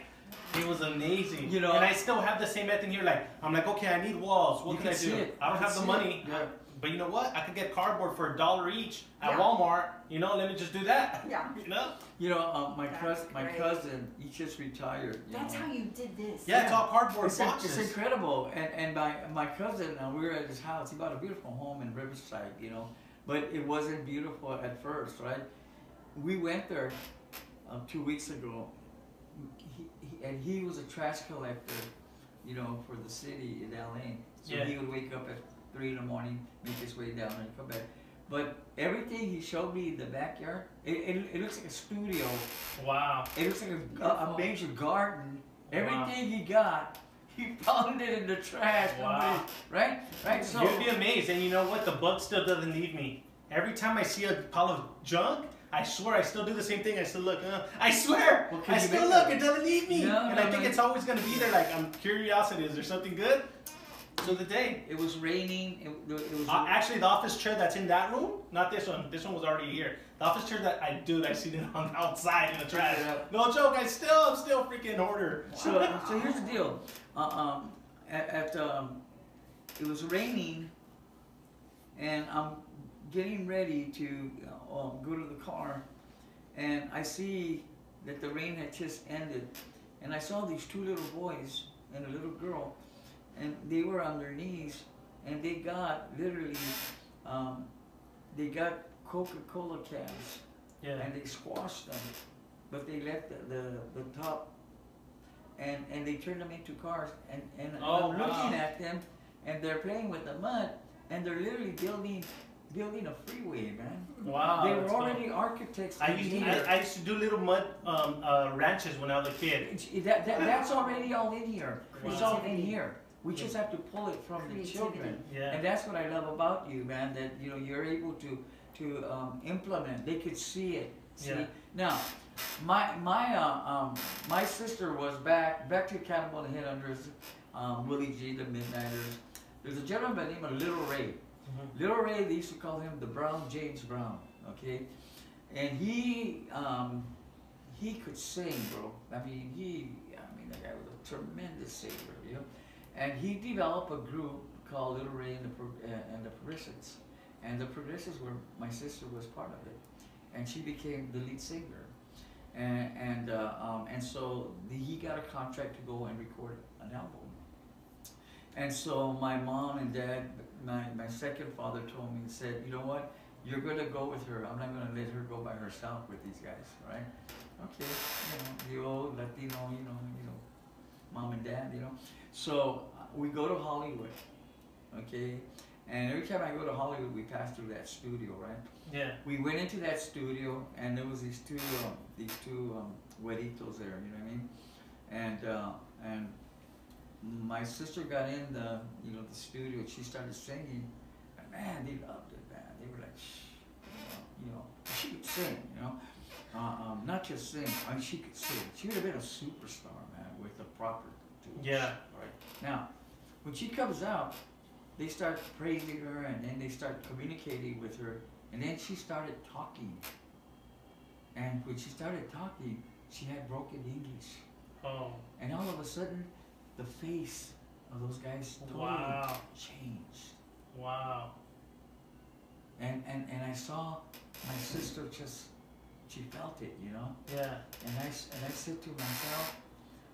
It 0.55 0.65
was 0.67 0.81
amazing, 0.81 1.49
You 1.51 1.59
know- 1.59 1.71
and 1.73 1.83
I 1.83 1.91
still 1.93 2.21
have 2.21 2.39
the 2.39 2.45
same 2.45 2.67
method 2.67 2.89
here. 2.89 3.01
Like 3.03 3.27
I'm 3.43 3.51
like, 3.53 3.67
okay, 3.67 3.87
I 3.87 3.99
need 4.05 4.15
walls. 4.15 4.63
What 4.63 4.77
can, 4.77 4.87
I 4.87 4.91
can 4.91 4.99
see 4.99 5.09
do? 5.09 5.15
it. 5.17 5.35
I 5.41 5.49
don't 5.49 5.57
have 5.57 5.73
the 5.73 5.79
see 5.81 5.85
money, 5.87 6.23
it. 6.23 6.29
Yeah. 6.29 6.45
But 6.81 6.91
you 6.91 6.97
know 6.97 7.09
what? 7.09 7.35
I 7.35 7.41
could 7.41 7.55
get 7.55 7.73
cardboard 7.73 8.15
for 8.15 8.33
a 8.33 8.37
dollar 8.37 8.69
each 8.69 9.03
at 9.21 9.31
Yeah. 9.31 9.37
Walmart. 9.39 9.85
You 10.09 10.19
know, 10.19 10.35
let 10.37 10.49
me 10.49 10.55
just 10.57 10.71
do 10.73 10.83
that. 10.85 11.25
Yeah. 11.29 11.47
You 11.63 11.67
know? 11.69 11.93
You 12.19 12.29
know, 12.29 12.39
uh, 12.39 12.73
my 12.75 12.87
cousin, 12.87 13.27
my 13.33 13.45
cousin, 13.47 14.07
he 14.19 14.29
just 14.29 14.59
retired. 14.59 15.15
You 15.27 15.33
That's 15.37 15.53
know. 15.53 15.59
how 15.61 15.71
you 15.73 15.85
did 15.95 16.15
this. 16.17 16.43
Yeah, 16.47 16.63
it's 16.63 16.71
all 16.71 16.87
cardboard 16.87 17.27
It's, 17.27 17.39
in- 17.39 17.45
boxes. 17.47 17.77
it's 17.77 17.87
incredible, 17.89 18.51
and 18.53 18.73
and 18.73 18.95
my 18.95 19.15
my 19.33 19.45
cousin, 19.45 19.97
uh, 19.99 20.09
we 20.13 20.21
were 20.25 20.31
at 20.33 20.47
his 20.47 20.59
house. 20.61 20.89
He 20.91 20.97
bought 20.97 21.13
a 21.13 21.17
beautiful 21.17 21.51
home 21.51 21.81
in 21.81 21.93
Riverside, 21.93 22.51
you 22.61 22.69
know, 22.69 22.89
but 23.27 23.43
it 23.53 23.65
wasn't 23.65 24.05
beautiful 24.05 24.53
at 24.53 24.81
first, 24.83 25.19
right? 25.19 25.43
We 26.21 26.37
went 26.37 26.67
there 26.69 26.91
um, 27.69 27.81
two 27.87 28.01
weeks 28.03 28.29
ago, 28.29 28.67
he, 29.77 29.83
he, 30.01 30.23
and 30.25 30.41
he 30.43 30.63
was 30.63 30.77
a 30.79 30.83
trash 30.83 31.19
collector, 31.27 31.75
you 32.45 32.55
know, 32.55 32.79
for 32.87 32.95
the 33.01 33.09
city 33.09 33.51
in 33.63 33.71
LA. 33.77 34.17
So 34.43 34.55
Yeah. 34.55 34.65
he 34.65 34.77
would 34.77 34.89
wake 34.89 35.13
up 35.15 35.29
at 35.29 35.37
three 35.73 35.89
in 35.89 35.95
the 35.95 36.01
morning, 36.01 36.45
make 36.63 36.75
his 36.75 36.97
way 36.97 37.11
down, 37.11 37.31
and 37.39 37.57
come 37.57 37.67
back. 37.67 37.81
But 38.29 38.55
everything 38.77 39.29
he 39.31 39.41
showed 39.41 39.73
me 39.73 39.89
in 39.89 39.97
the 39.97 40.05
backyard, 40.05 40.63
it, 40.85 40.91
it, 40.91 41.25
it 41.33 41.41
looks 41.41 41.57
like 41.57 41.67
a 41.67 41.69
studio. 41.71 42.25
Wow. 42.85 43.25
It 43.37 43.47
looks 43.47 43.61
like 43.61 43.71
a, 44.01 44.03
a, 44.05 44.33
a 44.33 44.37
major 44.37 44.67
garden. 44.67 45.41
Wow. 45.73 45.79
Everything 45.79 46.31
he 46.31 46.43
got, 46.43 46.97
he 47.35 47.55
found 47.61 48.01
it 48.01 48.09
in 48.19 48.27
the 48.27 48.35
trash. 48.35 48.91
Wow. 48.99 49.19
Nobody- 49.19 49.51
Right? 49.71 49.99
Right? 50.25 50.45
So, 50.45 50.61
You'd 50.61 50.79
be 50.79 50.89
amazed, 50.89 51.29
and 51.29 51.41
you 51.41 51.49
know 51.49 51.67
what? 51.67 51.85
The 51.85 51.91
bug 51.93 52.21
still 52.21 52.45
doesn't 52.45 52.71
leave 52.73 52.93
me. 52.93 53.23
Every 53.51 53.73
time 53.73 53.97
I 53.97 54.03
see 54.03 54.25
a 54.25 54.33
pile 54.51 54.69
of 54.69 55.03
junk, 55.03 55.47
I 55.73 55.83
swear 55.83 56.15
I 56.15 56.21
still 56.21 56.45
do 56.45 56.53
the 56.53 56.63
same 56.63 56.83
thing. 56.83 56.99
I 56.99 57.03
still 57.03 57.21
look. 57.21 57.43
Uh, 57.43 57.61
I 57.79 57.91
swear, 57.91 58.49
Well, 58.51 58.61
I 58.67 58.77
still 58.77 59.03
look. 59.09 59.27
that- 59.27 59.33
It 59.33 59.39
doesn't 59.39 59.63
leave 59.65 59.89
me, 59.89 60.03
No, 60.05 60.27
and 60.27 60.35
no, 60.35 60.41
I 60.43 60.49
think 60.51 60.63
no. 60.63 60.69
it's 60.69 60.77
always 60.79 61.03
gonna 61.03 61.21
be 61.21 61.35
there. 61.39 61.51
Like 61.51 61.73
I'm 61.75 61.91
curiosity. 61.93 62.65
Is 62.65 62.73
there 62.75 62.83
something 62.83 63.15
good? 63.15 63.41
So 64.25 64.33
the 64.35 64.43
day. 64.43 64.83
it 64.89 64.97
was 64.97 65.17
raining. 65.17 65.79
It, 65.81 66.13
it 66.13 66.37
was. 66.37 66.47
Uh, 66.47 66.65
actually, 66.67 66.99
the 66.99 67.05
office 67.05 67.37
chair 67.37 67.55
that's 67.55 67.75
in 67.75 67.87
that 67.87 68.13
room, 68.13 68.31
not 68.51 68.71
this 68.71 68.87
one. 68.87 69.09
This 69.09 69.25
one 69.25 69.33
was 69.33 69.43
already 69.43 69.71
here. 69.71 69.97
The 70.19 70.25
office 70.25 70.49
chair 70.49 70.59
that 70.59 70.81
I 70.83 71.01
dude, 71.05 71.25
I 71.25 71.33
seen 71.33 71.55
it 71.55 71.63
on 71.73 71.93
outside 71.95 72.53
in 72.53 72.59
the 72.59 72.65
trash. 72.65 72.97
Yeah. 72.99 73.15
No 73.31 73.51
joke. 73.51 73.75
I 73.77 73.87
still, 73.87 74.25
I'm 74.27 74.35
still 74.35 74.63
freaking 74.65 74.97
hoarder. 74.97 75.49
so, 75.55 76.01
so 76.07 76.19
here's 76.19 76.35
the 76.35 76.41
deal. 76.41 76.81
Uh, 77.15 77.19
um, 77.21 77.71
at, 78.09 78.29
at 78.29 78.55
um, 78.55 79.01
it 79.79 79.87
was 79.87 80.03
raining, 80.03 80.69
and 81.97 82.25
I'm 82.31 82.51
getting 83.11 83.47
ready 83.47 83.85
to 83.95 84.31
uh, 84.71 84.79
um, 84.79 84.91
go 85.03 85.15
to 85.15 85.23
the 85.27 85.41
car, 85.43 85.83
and 86.57 86.89
I 86.93 87.01
see 87.01 87.63
that 88.05 88.21
the 88.21 88.29
rain 88.29 88.55
had 88.55 88.73
just 88.73 89.01
ended, 89.09 89.47
and 90.01 90.13
I 90.13 90.19
saw 90.19 90.45
these 90.45 90.65
two 90.65 90.83
little 90.83 91.03
boys 91.15 91.63
and 91.95 92.05
a 92.05 92.09
little 92.09 92.31
girl, 92.31 92.75
and 93.39 93.55
they 93.69 93.83
were 93.83 94.01
on 94.01 94.19
their 94.19 94.31
knees, 94.31 94.83
and 95.25 95.41
they 95.41 95.55
got 95.55 96.09
literally, 96.17 96.55
um, 97.25 97.65
they 98.37 98.47
got 98.47 98.79
Coca-Cola 99.07 99.79
cans 99.79 100.39
yeah. 100.83 100.97
and 100.97 101.13
they 101.13 101.25
squashed 101.25 101.87
them, 101.89 101.99
but 102.71 102.87
they 102.87 103.01
left 103.01 103.29
the, 103.29 103.55
the, 103.55 103.63
the 103.95 104.21
top, 104.21 104.51
and, 105.57 105.83
and 105.91 106.05
they 106.05 106.15
turned 106.15 106.41
them 106.41 106.51
into 106.51 106.73
cars, 106.73 107.09
and, 107.31 107.41
and 107.57 107.71
Oh, 107.81 108.11
I'm 108.11 108.19
wow. 108.19 108.27
looking 108.27 108.59
at 108.59 108.79
them, 108.79 108.99
and 109.45 109.61
they're 109.63 109.79
playing 109.79 110.09
with 110.09 110.25
the 110.25 110.35
mud, 110.35 110.69
and 111.09 111.25
they're 111.25 111.39
literally 111.39 111.71
building, 111.71 112.23
building 112.75 113.07
a 113.07 113.13
freeway, 113.25 113.71
man. 113.71 114.07
Wow. 114.23 114.63
they 114.63 114.73
were 114.73 114.87
cool. 114.87 114.97
already 114.97 115.29
architects. 115.29 115.97
I 115.99 116.13
used, 116.13 116.31
to. 116.31 116.69
I, 116.69 116.75
I 116.75 116.79
used 116.79 116.93
to 116.95 116.99
do 116.99 117.15
little 117.15 117.39
mud 117.39 117.65
um, 117.85 118.21
uh, 118.23 118.51
ranches 118.53 118.97
when 118.99 119.09
I 119.11 119.17
was 119.17 119.27
a 119.27 119.31
kid. 119.31 119.79
That, 120.03 120.25
that, 120.25 120.39
that's 120.39 120.71
already 120.71 121.13
all 121.13 121.33
in 121.35 121.47
here. 121.51 121.81
It's 122.05 122.21
all 122.21 122.41
in 122.43 122.57
here. 122.57 122.95
We 123.23 123.35
just 123.35 123.55
have 123.55 123.69
to 123.71 123.77
pull 123.77 124.07
it 124.09 124.19
from 124.27 124.41
the 124.55 124.63
children. 124.63 125.21
Yeah. 125.33 125.51
And 125.53 125.63
that's 125.63 125.85
what 125.85 125.95
I 125.95 126.07
love 126.09 126.27
about 126.33 126.67
you, 126.71 126.83
man. 126.85 127.13
That 127.13 127.31
you 127.41 127.49
know 127.49 127.57
you're 127.57 127.83
able 127.83 128.13
to 128.13 128.37
to 128.79 129.11
um, 129.11 129.41
implement. 129.45 130.05
They 130.05 130.15
could 130.15 130.37
see 130.37 130.77
it. 130.77 130.93
See? 131.15 131.29
Yeah. 131.29 131.45
Now, 131.75 131.99
my 132.65 132.95
my 132.97 133.35
uh, 133.35 133.71
um, 133.71 133.95
my 134.29 134.45
sister 134.45 134.93
was 134.93 135.17
back 135.17 135.69
back 135.69 135.87
to 135.89 135.97
Cannibal 135.97 136.39
and 136.39 136.55
Headhunters, 136.55 137.07
um, 137.53 137.87
Willie 137.87 138.15
G, 138.19 138.35
the 138.37 138.45
Midniters. 138.45 139.17
There's 139.63 139.77
a 139.77 139.81
gentleman 139.81 140.15
by 140.15 140.23
the 140.25 140.33
name 140.33 140.45
of 140.45 140.53
Little 140.53 140.83
Ray. 140.85 141.13
Mhm. 141.49 141.79
Little 141.81 141.97
Ray, 141.97 142.23
they 142.23 142.35
used 142.35 142.53
to 142.53 142.59
call 142.59 142.79
him 142.79 142.93
the 142.99 143.05
Brown 143.05 143.43
James 143.49 143.81
Brown. 143.81 144.17
Okay, 144.51 144.81
and 145.53 145.77
he 145.77 146.43
um, 146.53 147.03
he 147.73 147.95
could 147.95 148.17
sing, 148.17 148.55
bro. 148.73 148.91
I 149.11 149.25
mean, 149.25 149.51
he 149.55 149.89
I 150.15 150.37
mean 150.37 150.49
that 150.49 150.63
guy 150.63 150.69
was 150.69 150.87
a 150.87 151.15
tremendous 151.15 151.73
singer, 151.73 151.93
you 151.93 152.03
know. 152.17 152.18
And 152.99 153.13
he 153.13 153.35
developed 153.35 153.91
a 153.91 154.01
group 154.11 154.41
called 154.69 154.97
Little 154.97 155.13
Ray 155.13 155.33
and 155.35 155.45
the 155.45 155.87
uh, 155.87 156.13
and 156.13 156.25
the 156.25 156.29
Progressives, 156.29 156.97
and 157.43 157.59
the 157.59 157.65
Progressives 157.65 158.19
were 158.19 158.33
my 158.59 158.69
sister 158.69 159.05
was 159.15 159.25
part 159.25 159.49
of 159.49 159.65
it, 159.65 159.77
and 160.35 160.47
she 160.47 160.59
became 160.59 161.09
the 161.13 161.19
lead 161.19 161.39
singer, 161.39 161.85
and 162.53 162.91
and 162.99 163.29
uh, 163.29 163.53
um, 163.61 163.87
and 163.89 164.03
so 164.03 164.51
the, 164.69 164.77
he 164.77 164.97
got 164.97 165.17
a 165.17 165.21
contract 165.21 165.75
to 165.77 165.81
go 165.93 166.05
and 166.05 166.19
record 166.19 166.57
an 166.81 166.91
album. 166.93 167.29
And 168.57 168.73
so 168.73 169.13
my 169.21 169.37
mom 169.37 169.77
and 169.77 169.93
dad, 169.93 170.29
my, 170.65 170.83
my 170.93 171.07
second 171.07 171.53
father 171.55 171.81
told 171.95 172.13
me, 172.13 172.19
and 172.23 172.31
said, 172.31 172.63
you 172.65 172.73
know 172.73 172.81
what, 172.81 173.13
you're 173.45 173.61
gonna 173.61 173.85
go 173.85 174.09
with 174.09 174.27
her. 174.27 174.45
I'm 174.45 174.59
not 174.59 174.73
gonna 174.73 174.91
let 174.93 175.09
her 175.13 175.21
go 175.29 175.37
by 175.37 175.53
herself 175.53 176.09
with 176.09 176.21
these 176.25 176.41
guys, 176.43 176.67
right? 176.89 177.07
Okay, 177.63 177.89
you 178.27 178.37
know, 178.43 178.83
the 178.83 178.89
old 178.89 179.17
Latino, 179.17 179.71
you 179.71 179.83
know, 179.87 179.97
you 180.19 180.25
know, 180.27 180.37
mom 181.13 181.31
and 181.31 181.43
dad, 181.43 181.71
you 181.73 181.79
know. 181.79 181.91
So 182.31 182.83
we 183.15 183.29
go 183.29 183.47
to 183.47 183.55
Hollywood, 183.55 184.09
okay, 184.97 185.39
and 185.89 186.11
every 186.11 186.27
time 186.27 186.41
I 186.43 186.55
go 186.57 186.65
to 186.65 186.73
Hollywood, 186.73 187.13
we 187.15 187.23
pass 187.23 187.55
through 187.55 187.69
that 187.73 187.87
studio, 187.87 188.31
right? 188.39 188.57
Yeah. 188.93 189.11
We 189.25 189.37
went 189.39 189.57
into 189.57 189.77
that 189.77 189.99
studio, 189.99 190.65
and 190.77 190.97
there 190.97 191.05
was 191.05 191.21
these 191.21 191.39
two, 191.39 191.55
um, 191.85 191.93
these 192.17 192.31
two 192.45 192.75
um, 192.77 192.93
güeritos 193.23 193.77
there. 193.77 193.99
You 194.03 194.11
know 194.11 194.19
what 194.19 194.25
I 194.25 194.29
mean? 194.29 194.49
And 195.11 195.45
uh, 195.45 195.69
and 196.03 196.27
my 197.23 197.63
sister 197.63 198.01
got 198.01 198.29
in 198.29 198.53
the, 198.53 198.79
you 199.03 199.13
know, 199.13 199.23
the 199.29 199.35
studio. 199.35 199.79
and 199.79 199.89
She 199.89 200.03
started 200.03 200.33
singing, 200.33 200.89
and 201.37 201.51
man, 201.51 201.85
they 201.85 202.07
loved 202.07 202.31
it, 202.31 202.39
man. 202.51 202.63
They 202.79 202.87
were 202.87 203.01
like, 203.01 203.17
Shh, 203.17 203.49
you 204.45 204.51
know, 204.51 204.61
she 204.95 205.09
could 205.09 205.25
sing, 205.25 205.57
you 205.75 205.81
know, 205.81 205.93
uh, 206.55 206.91
um, 206.91 207.03
not 207.05 207.23
just 207.23 207.51
sing. 207.51 207.65
I 207.89 207.93
mean, 207.93 208.01
she 208.01 208.17
could 208.17 208.35
sing. 208.35 208.57
She 208.75 208.87
would 208.87 208.95
have 208.95 209.03
been 209.03 209.13
a 209.13 209.17
superstar, 209.17 209.99
man, 210.15 210.29
with 210.41 210.57
the 210.57 210.63
proper 210.63 211.09
tools. 211.53 211.65
Yeah. 211.65 211.91
Right. 212.19 212.31
Now, 212.61 212.89
when 213.43 213.53
she 213.53 213.67
comes 213.67 214.03
out, 214.03 214.35
they 214.97 215.07
start 215.07 215.39
praising 215.57 216.01
her 216.01 216.23
and 216.25 216.43
then 216.43 216.59
they 216.59 216.69
start 216.69 217.03
communicating 217.09 217.79
with 217.81 217.97
her 218.01 218.21
and 218.51 218.61
then 218.61 218.77
she 218.77 218.95
started 218.95 219.35
talking. 219.51 219.95
And 221.35 221.61
when 221.65 221.77
she 221.77 221.89
started 221.89 222.31
talking, 222.31 222.83
she 223.11 223.25
had 223.25 223.47
broken 223.47 223.79
English. 223.85 224.29
Oh. 224.83 225.13
And 225.39 225.53
all 225.53 225.67
of 225.69 225.79
a 225.79 225.85
sudden, 225.85 226.25
the 226.77 226.83
face 226.83 227.51
of 227.93 228.01
those 228.01 228.17
guys 228.17 228.57
totally 228.67 228.83
Wow. 228.85 229.37
changed. 229.57 230.33
Wow. 230.75 231.31
And, 232.79 233.03
and, 233.07 233.25
and 233.31 233.43
I 233.43 233.53
saw 233.53 233.97
my 234.47 234.53
sister 234.55 235.03
just, 235.11 235.45
she 236.07 236.21
felt 236.21 236.61
it, 236.61 236.75
you 236.83 236.91
know? 236.91 237.15
Yeah. 237.33 237.55
And 237.85 237.97
I, 237.99 238.05
and 238.05 238.45
I 238.47 238.51
said 238.51 238.81
to 238.81 238.89
myself, 238.89 239.55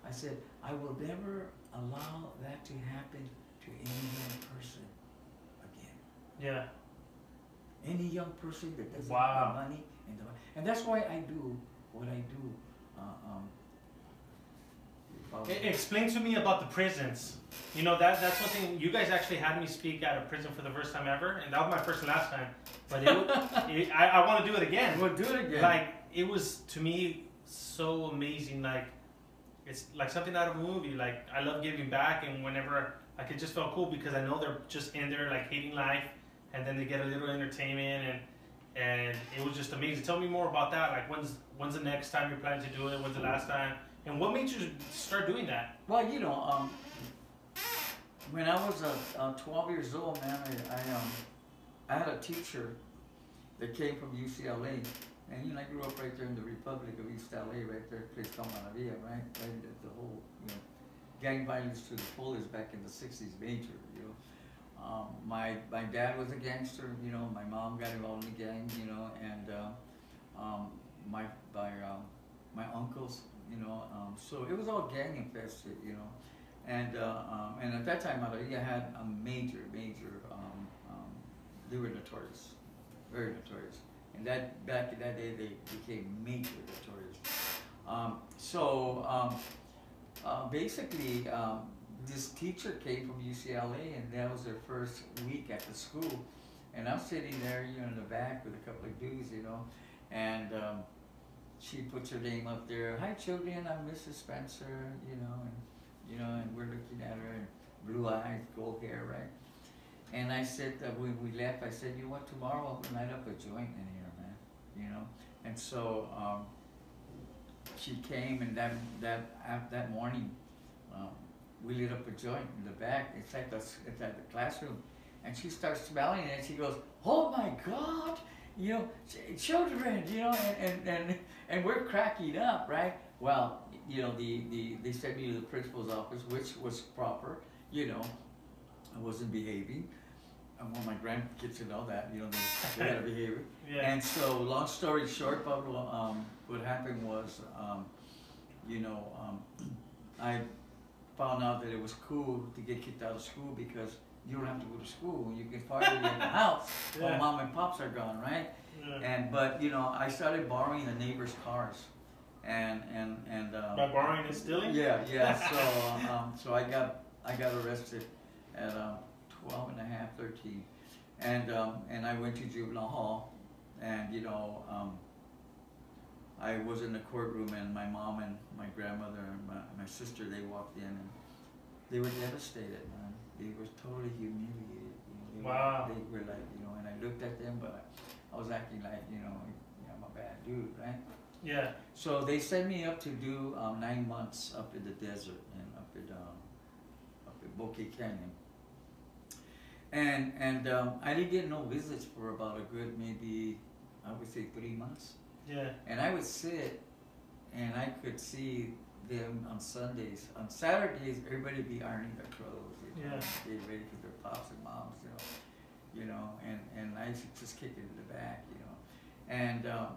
I 0.08 0.12
said, 0.12 0.36
I 0.66 0.74
will 0.74 0.96
never 1.00 1.46
allow 1.72 2.32
that 2.42 2.64
to 2.64 2.72
happen 2.72 3.28
to 3.62 3.70
any 3.70 4.08
young 4.18 4.38
person 4.56 4.82
again. 5.62 5.96
Yeah. 6.42 6.64
Any 7.86 8.08
young 8.08 8.32
person 8.42 8.74
that 8.76 8.92
doesn't 8.96 9.12
Wow. 9.12 9.54
have 9.54 9.54
the 9.54 9.62
money 9.62 9.84
and 10.08 10.18
the, 10.18 10.24
and 10.58 10.66
that's 10.66 10.84
why 10.84 10.98
I 11.00 11.20
do 11.28 11.56
what 11.92 12.08
I 12.08 12.16
do. 12.16 12.52
Uh, 12.98 13.02
um, 13.30 13.48
explain 15.62 16.08
to 16.10 16.20
me 16.20 16.36
about 16.36 16.60
the 16.60 16.66
prisons. 16.66 17.36
You 17.74 17.82
know 17.82 17.98
that 17.98 18.20
that's 18.20 18.40
one 18.40 18.48
thing. 18.50 18.80
You 18.80 18.90
guys 18.90 19.10
actually 19.10 19.36
had 19.36 19.60
me 19.60 19.66
speak 19.66 20.02
at 20.02 20.16
a 20.18 20.22
prison 20.22 20.50
for 20.56 20.62
the 20.62 20.70
first 20.70 20.94
time 20.94 21.06
ever, 21.06 21.42
and 21.44 21.52
that 21.52 21.60
was 21.60 21.70
my 21.70 21.78
first 21.82 22.00
and 22.00 22.08
last 22.08 22.30
time. 22.32 22.48
But 22.88 23.02
it, 23.02 23.08
it, 23.70 23.90
I, 23.94 24.08
I 24.08 24.26
want 24.26 24.44
to 24.44 24.50
do 24.50 24.56
it 24.56 24.62
again. 24.62 24.98
We'll 24.98 25.14
do 25.14 25.24
it 25.24 25.46
again. 25.46 25.62
Like 25.62 25.88
it 26.14 26.26
was 26.26 26.56
to 26.68 26.80
me 26.80 27.24
so 27.44 28.06
amazing. 28.06 28.62
Like 28.62 28.86
it's 29.66 29.86
like 29.94 30.10
something 30.10 30.36
out 30.36 30.48
of 30.48 30.56
a 30.56 30.58
movie. 30.58 30.94
Like 30.94 31.26
I 31.34 31.42
love 31.42 31.62
giving 31.62 31.90
back, 31.90 32.24
and 32.26 32.44
whenever 32.44 32.94
like 33.18 33.30
it 33.30 33.38
just 33.38 33.54
felt 33.54 33.74
cool 33.74 33.86
because 33.86 34.14
I 34.14 34.24
know 34.24 34.38
they're 34.38 34.58
just 34.68 34.94
in 34.94 35.10
there 35.10 35.28
like 35.30 35.50
hating 35.50 35.74
life, 35.74 36.04
and 36.54 36.66
then 36.66 36.76
they 36.76 36.84
get 36.84 37.00
a 37.00 37.04
little 37.04 37.28
entertainment, 37.28 38.04
and 38.04 38.20
and 38.76 39.16
it 39.36 39.44
was 39.44 39.56
just 39.56 39.72
amazing. 39.72 40.04
Tell 40.04 40.20
me 40.20 40.28
more 40.28 40.48
about 40.48 40.70
that. 40.72 40.92
Like 40.92 41.10
when's 41.10 41.34
when's 41.58 41.74
the 41.74 41.84
next 41.84 42.10
time 42.10 42.30
you're 42.30 42.38
planning 42.38 42.64
to 42.68 42.76
do 42.76 42.88
it? 42.88 43.00
When's 43.00 43.16
the 43.16 43.22
last 43.22 43.48
time? 43.48 43.74
And 44.06 44.20
what 44.20 44.32
made 44.32 44.48
you 44.48 44.70
start 44.92 45.26
doing 45.26 45.46
that? 45.46 45.80
Well, 45.88 46.08
you 46.08 46.20
know, 46.20 46.32
um, 46.32 46.70
when 48.30 48.48
I 48.48 48.54
was 48.54 48.80
uh, 48.84 48.94
uh, 49.18 49.32
12 49.32 49.70
years 49.70 49.94
old, 49.96 50.20
man, 50.20 50.38
I, 50.70 50.74
I, 50.74 50.94
um, 50.94 51.02
I 51.88 51.98
had 51.98 52.08
a 52.08 52.18
teacher 52.18 52.76
that 53.58 53.74
came 53.74 53.96
from 53.96 54.10
UCLA, 54.16 54.78
And 55.30 55.46
you 55.46 55.54
know, 55.54 55.60
I 55.60 55.64
grew 55.64 55.82
up 55.82 56.00
right 56.00 56.16
there 56.16 56.26
in 56.26 56.34
the 56.36 56.42
Republic 56.42 56.94
of 56.98 57.10
East 57.12 57.32
LA, 57.32 57.66
right 57.66 57.90
there, 57.90 58.04
place 58.14 58.30
called 58.36 58.48
Maravilla, 58.48 58.94
right? 59.02 59.24
Right, 59.40 59.82
the, 59.82 59.90
whole, 59.96 60.22
you 60.42 60.48
know, 60.48 60.60
gang 61.20 61.46
violence 61.46 61.82
to 61.88 61.96
the 61.96 62.02
fullest 62.02 62.52
back 62.52 62.70
in 62.72 62.82
the 62.84 62.90
sixties, 62.90 63.32
major, 63.40 63.76
you 63.96 64.02
know. 64.02 64.84
Um, 64.84 65.06
my, 65.26 65.56
my 65.72 65.82
dad 65.84 66.18
was 66.18 66.30
a 66.30 66.36
gangster, 66.36 66.90
you 67.04 67.10
know, 67.10 67.28
my 67.34 67.42
mom 67.44 67.78
got 67.78 67.90
involved 67.90 68.24
in 68.24 68.34
the 68.34 68.44
gang, 68.44 68.70
you 68.78 68.86
know, 68.86 69.10
and, 69.22 69.50
uh, 69.50 70.40
um, 70.40 70.70
my, 71.10 71.24
my, 71.54 71.68
um, 71.82 72.04
my 72.54 72.66
uncles, 72.72 73.22
you 73.50 73.56
know, 73.56 73.84
um, 73.92 74.14
so 74.18 74.46
it 74.48 74.56
was 74.56 74.68
all 74.68 74.90
gang 74.94 75.16
infested, 75.16 75.76
you 75.84 75.92
know. 75.92 76.08
And, 76.68 76.96
uh, 76.96 77.22
um, 77.30 77.54
and 77.62 77.74
at 77.74 77.86
that 77.86 78.00
time, 78.00 78.20
Maravilla 78.20 78.62
had 78.62 78.94
a 79.00 79.04
major, 79.24 79.64
major, 79.72 80.20
um, 80.30 80.66
they 81.70 81.76
were 81.78 81.88
notorious, 81.88 82.50
very 83.12 83.34
notorious. 83.34 83.78
And 84.16 84.26
that, 84.26 84.66
back 84.66 84.92
in 84.92 84.98
that 85.00 85.16
day, 85.16 85.32
they 85.36 85.50
became 85.76 86.16
major 86.24 86.50
notorious. 86.66 87.18
Um, 87.86 88.18
so, 88.38 89.06
um, 89.08 89.34
uh, 90.24 90.48
basically, 90.48 91.28
um, 91.28 91.60
this 92.06 92.28
teacher 92.30 92.72
came 92.84 93.08
from 93.08 93.22
UCLA, 93.22 93.96
and 93.96 94.12
that 94.12 94.30
was 94.30 94.42
their 94.42 94.56
first 94.66 95.02
week 95.26 95.50
at 95.50 95.60
the 95.60 95.74
school. 95.74 96.24
And 96.74 96.88
I'm 96.88 97.00
sitting 97.00 97.34
there, 97.42 97.66
you 97.70 97.80
know, 97.80 97.88
in 97.88 97.96
the 97.96 98.02
back 98.02 98.44
with 98.44 98.54
a 98.54 98.58
couple 98.58 98.88
of 98.88 99.00
dudes, 99.00 99.32
you 99.32 99.42
know, 99.42 99.64
and 100.10 100.52
um, 100.52 100.78
she 101.58 101.78
puts 101.78 102.10
her 102.10 102.18
name 102.18 102.46
up 102.46 102.68
there. 102.68 102.98
Hi, 103.00 103.14
children, 103.14 103.66
I'm 103.68 103.88
Mrs. 103.88 104.14
Spencer, 104.14 104.92
you 105.08 105.16
know, 105.16 105.34
and 105.40 105.52
you 106.10 106.18
know, 106.18 106.40
and 106.40 106.56
we're 106.56 106.64
looking 106.64 107.00
at 107.02 107.16
her, 107.16 107.34
and 107.34 107.46
blue 107.86 108.08
eyes, 108.08 108.40
gold 108.54 108.80
hair, 108.80 109.04
right? 109.10 109.30
And 110.12 110.32
I 110.32 110.44
said 110.44 110.74
that 110.80 110.98
when 111.00 111.16
we 111.22 111.36
left, 111.36 111.64
I 111.64 111.70
said, 111.70 111.94
you 111.96 112.04
know 112.04 112.10
what, 112.10 112.28
tomorrow 112.28 112.78
I'll 112.78 112.94
light 112.94 113.12
up 113.12 113.26
a 113.26 113.32
joint 113.42 113.70
you 114.76 114.88
know. 114.88 115.06
And 115.44 115.58
so 115.58 116.08
um, 116.16 116.46
she 117.76 117.96
came, 118.08 118.42
and 118.42 118.56
that 118.56 118.72
that 119.00 119.70
that 119.70 119.90
morning, 119.92 120.30
um, 120.94 121.08
we 121.64 121.74
lit 121.74 121.92
up 121.92 122.06
a 122.06 122.10
joint 122.12 122.46
in 122.58 122.64
the 122.64 122.76
back. 122.78 123.14
It's 123.18 123.34
at 123.34 123.50
the 123.50 123.56
it's 123.56 124.00
at 124.00 124.16
the 124.16 124.32
classroom, 124.32 124.82
and 125.24 125.36
she 125.36 125.50
starts 125.50 125.80
smelling 125.82 126.20
it, 126.20 126.38
and 126.38 126.46
she 126.46 126.54
goes, 126.54 126.76
"Oh 127.04 127.30
my 127.30 127.52
God!" 127.64 128.18
You 128.58 128.74
know, 128.74 128.88
ch- 129.08 129.38
children, 129.40 130.02
you 130.10 130.20
know, 130.20 130.30
and, 130.30 130.56
and, 130.88 130.88
and, 130.88 131.18
and 131.50 131.64
we're 131.64 131.84
cracking 131.84 132.38
up, 132.38 132.68
right? 132.70 132.94
Well, 133.20 133.60
you 133.88 134.00
know, 134.00 134.12
the, 134.16 134.44
the 134.50 134.76
they 134.82 134.92
sent 134.92 135.18
me 135.18 135.26
to 135.28 135.34
the 135.34 135.46
principal's 135.46 135.92
office, 135.92 136.22
which 136.30 136.56
was 136.56 136.80
proper, 136.80 137.38
you 137.70 137.86
know, 137.86 138.00
I 138.94 138.98
wasn't 138.98 139.30
behaving. 139.30 139.88
I 140.60 140.64
want 140.64 140.86
my 140.86 140.94
grandkids 140.94 141.58
to 141.58 141.66
know 141.68 141.86
that, 141.86 142.10
you 142.14 142.20
know, 142.20 142.28
they, 142.30 142.84
they 142.84 142.90
gotta 142.92 143.06
behave. 143.06 143.38
Yeah. 143.70 143.90
And 143.90 144.02
so, 144.02 144.38
long 144.38 144.66
story 144.66 145.06
short, 145.06 145.44
Pablo, 145.44 145.88
um, 145.92 146.24
what 146.46 146.62
happened 146.62 147.02
was, 147.02 147.40
um, 147.58 147.84
you 148.68 148.80
know, 148.80 149.04
um, 149.20 149.42
I 150.20 150.40
found 151.18 151.42
out 151.42 151.62
that 151.62 151.72
it 151.72 151.80
was 151.80 151.94
cool 152.08 152.44
to 152.54 152.60
get 152.60 152.82
kicked 152.82 153.02
out 153.02 153.12
of 153.12 153.22
school 153.22 153.54
because 153.56 153.96
you 154.28 154.36
don't 154.36 154.46
have 154.46 154.60
to 154.60 154.66
go 154.66 154.76
to 154.82 154.86
school. 154.90 155.32
You 155.36 155.44
can 155.44 155.60
party 155.62 155.94
in 155.94 156.02
the 156.02 156.08
house 156.08 156.70
while 156.98 157.18
mom 157.18 157.40
and 157.40 157.54
pops 157.54 157.80
are 157.80 157.88
gone, 157.88 158.20
right? 158.20 158.50
Yeah. 158.80 158.96
And 158.96 159.32
but 159.32 159.60
you 159.62 159.70
know, 159.70 159.94
I 159.96 160.08
started 160.08 160.48
borrowing 160.48 160.84
the 160.84 160.94
neighbors' 160.94 161.34
cars, 161.44 161.84
and 162.44 162.82
and 162.94 163.22
and. 163.30 163.54
Um, 163.54 163.76
By 163.76 163.88
borrowing 163.88 164.26
and 164.26 164.34
stealing? 164.36 164.74
yeah, 164.74 165.00
yeah. 165.10 165.38
So, 165.50 166.12
um, 166.12 166.32
so 166.42 166.54
I 166.54 166.64
got 166.64 167.04
I 167.24 167.34
got 167.36 167.52
arrested 167.54 168.04
at 168.56 168.70
um, 168.76 168.96
12 169.48 169.70
and 169.70 169.80
a 169.80 169.84
half, 169.84 170.16
13, 170.16 170.62
and 171.20 171.50
um, 171.52 171.76
and 171.90 172.04
I 172.06 172.18
went 172.18 172.36
to 172.36 172.44
juvenile 172.44 172.88
hall, 172.88 173.34
and 173.80 174.12
you 174.14 174.20
know, 174.20 174.62
um, 174.70 174.98
I 176.40 176.58
was 176.58 176.82
in 176.82 176.92
the 176.92 176.98
courtroom, 177.00 177.52
and 177.54 177.72
my 177.72 177.86
mom 177.86 178.22
and 178.22 178.36
my 178.56 178.66
grandmother 178.74 179.18
and 179.30 179.46
my, 179.46 179.54
my 179.78 179.86
sister 179.88 180.24
they 180.24 180.40
walked 180.42 180.76
in, 180.78 180.84
and 180.84 181.08
they 181.90 182.00
were 182.00 182.10
devastated, 182.20 182.82
man. 182.92 183.12
They 183.38 183.46
were 183.58 183.68
totally 183.82 184.10
humiliated. 184.18 184.52
You 185.08 185.14
know, 185.14 185.26
they 185.36 185.42
Wow. 185.48 185.88
Were, 185.88 185.94
they 185.94 186.00
were 186.24 186.30
like, 186.32 186.44
you 186.58 186.64
know, 186.64 186.72
and 186.78 186.86
I 186.88 186.92
looked 187.04 187.22
at 187.22 187.38
them, 187.38 187.58
but 187.60 187.86
I 188.32 188.36
was 188.36 188.50
acting 188.50 188.82
like, 188.82 189.02
you 189.10 189.18
know, 189.18 189.32
I'm 189.92 190.02
a 190.02 190.18
bad 190.18 190.36
dude, 190.46 190.72
right? 190.80 190.96
Yeah. 191.44 191.72
So 191.94 192.24
they 192.24 192.38
sent 192.40 192.68
me 192.68 192.84
up 192.84 192.98
to 193.00 193.08
do 193.10 193.54
um, 193.58 193.78
nine 193.80 194.06
months 194.08 194.54
up 194.58 194.74
in 194.74 194.84
the 194.84 194.90
desert 195.06 195.40
and 195.54 195.66
up 195.76 195.88
in 195.94 196.10
um, 196.12 196.36
up 197.26 197.36
in 197.42 197.50
Bouquet 197.56 197.90
Canyon. 197.96 198.30
And 199.96 200.32
and 200.38 200.68
um, 200.68 200.88
I 201.02 201.14
didn't 201.14 201.30
get 201.30 201.48
no 201.48 201.62
visits 201.62 202.04
for 202.04 202.30
about 202.36 202.58
a 202.58 202.64
good 202.74 202.98
maybe 202.98 203.58
I 204.06 204.12
would 204.12 204.30
say 204.36 204.42
three 204.54 204.74
months. 204.82 205.14
Yeah. 205.48 205.70
And 205.86 206.00
I 206.00 206.12
would 206.14 206.24
sit 206.24 206.82
and 207.54 207.74
I 207.74 207.86
could 208.02 208.18
see 208.20 208.74
them 209.08 209.46
on 209.50 209.58
Sundays. 209.58 210.26
On 210.36 210.48
Saturdays, 210.50 211.18
everybody 211.26 211.56
would 211.56 211.68
be 211.76 211.82
ironing 211.82 212.14
their 212.20 212.30
clothes, 212.36 212.76
you 212.84 212.90
know, 213.04 213.14
Yeah. 213.16 213.20
getting 213.44 213.66
ready 213.70 213.84
for 213.90 213.98
their 214.04 214.16
pops 214.22 214.50
and 214.50 214.62
moms, 214.64 214.96
you 215.04 215.10
know, 215.14 215.22
you 215.98 216.04
know. 216.12 216.24
And 216.48 216.60
and 216.78 216.98
I 216.98 217.08
used 217.12 217.22
to 217.22 217.40
just 217.40 217.54
kick 217.60 217.72
it 217.80 217.84
in 217.90 217.96
the 218.02 218.06
back, 218.12 218.44
you 218.52 218.58
know. 218.64 218.74
And 219.44 219.62
um, 219.76 219.90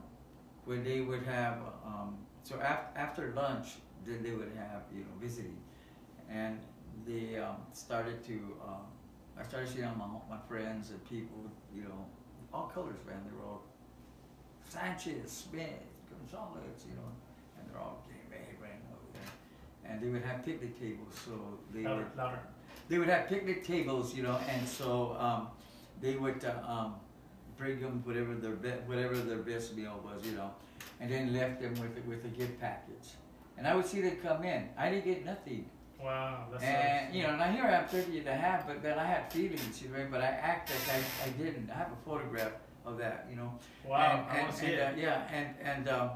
when 0.69 0.81
they 0.89 1.01
would 1.01 1.23
have 1.23 1.57
um, 1.85 2.11
so 2.43 2.55
af- 2.71 2.91
after 2.95 3.33
lunch, 3.35 3.67
then 4.05 4.23
they 4.23 4.31
would 4.31 4.53
have 4.65 4.83
you 4.95 5.01
know 5.07 5.15
visiting, 5.19 5.57
and 6.29 6.55
they 7.05 7.37
um, 7.37 7.57
started 7.73 8.23
to. 8.31 8.37
Um, 8.69 8.85
I 9.39 9.43
started 9.47 9.69
seeing 9.69 9.85
all 9.85 9.95
my 9.95 10.35
my 10.35 10.41
friends 10.47 10.89
and 10.91 10.99
people, 11.09 11.49
you 11.75 11.83
know, 11.83 12.05
all 12.53 12.67
colors, 12.73 12.97
man. 13.07 13.17
They 13.25 13.35
were 13.37 13.45
all 13.45 13.63
Sanchez, 14.67 15.31
Smith, 15.49 15.81
Gonzalez, 16.09 16.85
you 16.87 16.95
know, 16.95 17.09
and 17.57 17.69
they're 17.69 17.79
all 17.81 18.03
right 18.61 18.79
over 18.91 19.07
there. 19.13 19.91
And 19.91 20.01
they 20.01 20.07
would 20.07 20.23
have 20.23 20.45
picnic 20.45 20.79
tables, 20.79 21.15
so 21.25 21.31
they 21.73 21.83
Louder. 21.83 22.03
would 22.03 22.17
Louder. 22.17 22.39
they 22.89 22.97
would 22.99 23.07
have 23.09 23.27
picnic 23.27 23.63
tables, 23.65 24.13
you 24.15 24.23
know, 24.23 24.37
and 24.49 24.67
so 24.67 25.15
um, 25.19 25.47
they 26.01 26.15
would 26.15 26.43
uh, 26.43 26.71
um, 26.71 26.95
bring 27.57 27.79
them 27.79 28.01
whatever 28.05 28.35
their 28.35 28.51
be- 28.55 28.81
whatever 28.85 29.15
their 29.15 29.37
best 29.39 29.75
meal 29.75 29.99
was, 30.03 30.25
you 30.25 30.33
know, 30.33 30.51
and 30.99 31.11
then 31.11 31.33
left 31.33 31.61
them 31.61 31.73
with 31.75 31.97
with 32.05 32.25
a 32.25 32.29
gift 32.29 32.59
package. 32.59 33.15
And 33.57 33.67
I 33.67 33.75
would 33.75 33.85
see 33.85 34.01
them 34.01 34.17
come 34.23 34.43
in. 34.43 34.69
I 34.77 34.89
didn't 34.89 35.05
get 35.05 35.25
nothing. 35.25 35.69
Wow. 36.01 36.45
That's 36.51 36.63
And 36.63 37.13
you 37.13 37.23
know, 37.23 37.35
now 37.35 37.51
here 37.51 37.65
I'm 37.65 37.87
30 37.87 38.19
and 38.19 38.27
a 38.27 38.35
half, 38.35 38.65
but 38.67 38.81
then 38.81 38.97
I 38.97 39.05
had 39.05 39.31
feelings, 39.31 39.81
you 39.81 39.89
know, 39.89 40.07
but 40.09 40.21
I 40.21 40.27
act 40.27 40.71
like 40.87 40.95
I, 40.95 41.27
I 41.27 41.29
didn't. 41.31 41.69
I 41.69 41.77
have 41.77 41.91
a 41.91 42.09
photograph 42.09 42.53
of 42.85 42.97
that, 42.97 43.27
you 43.29 43.35
know. 43.35 43.53
Wow. 43.85 44.25
And, 44.29 44.31
I 44.31 44.41
want 44.41 44.49
and, 44.49 44.51
to 44.51 44.57
see 44.57 44.65
and, 44.67 44.75
it. 44.75 44.81
uh, 44.81 44.91
yeah, 44.97 45.27
and 45.31 45.55
and 45.61 45.89
um, 45.89 46.11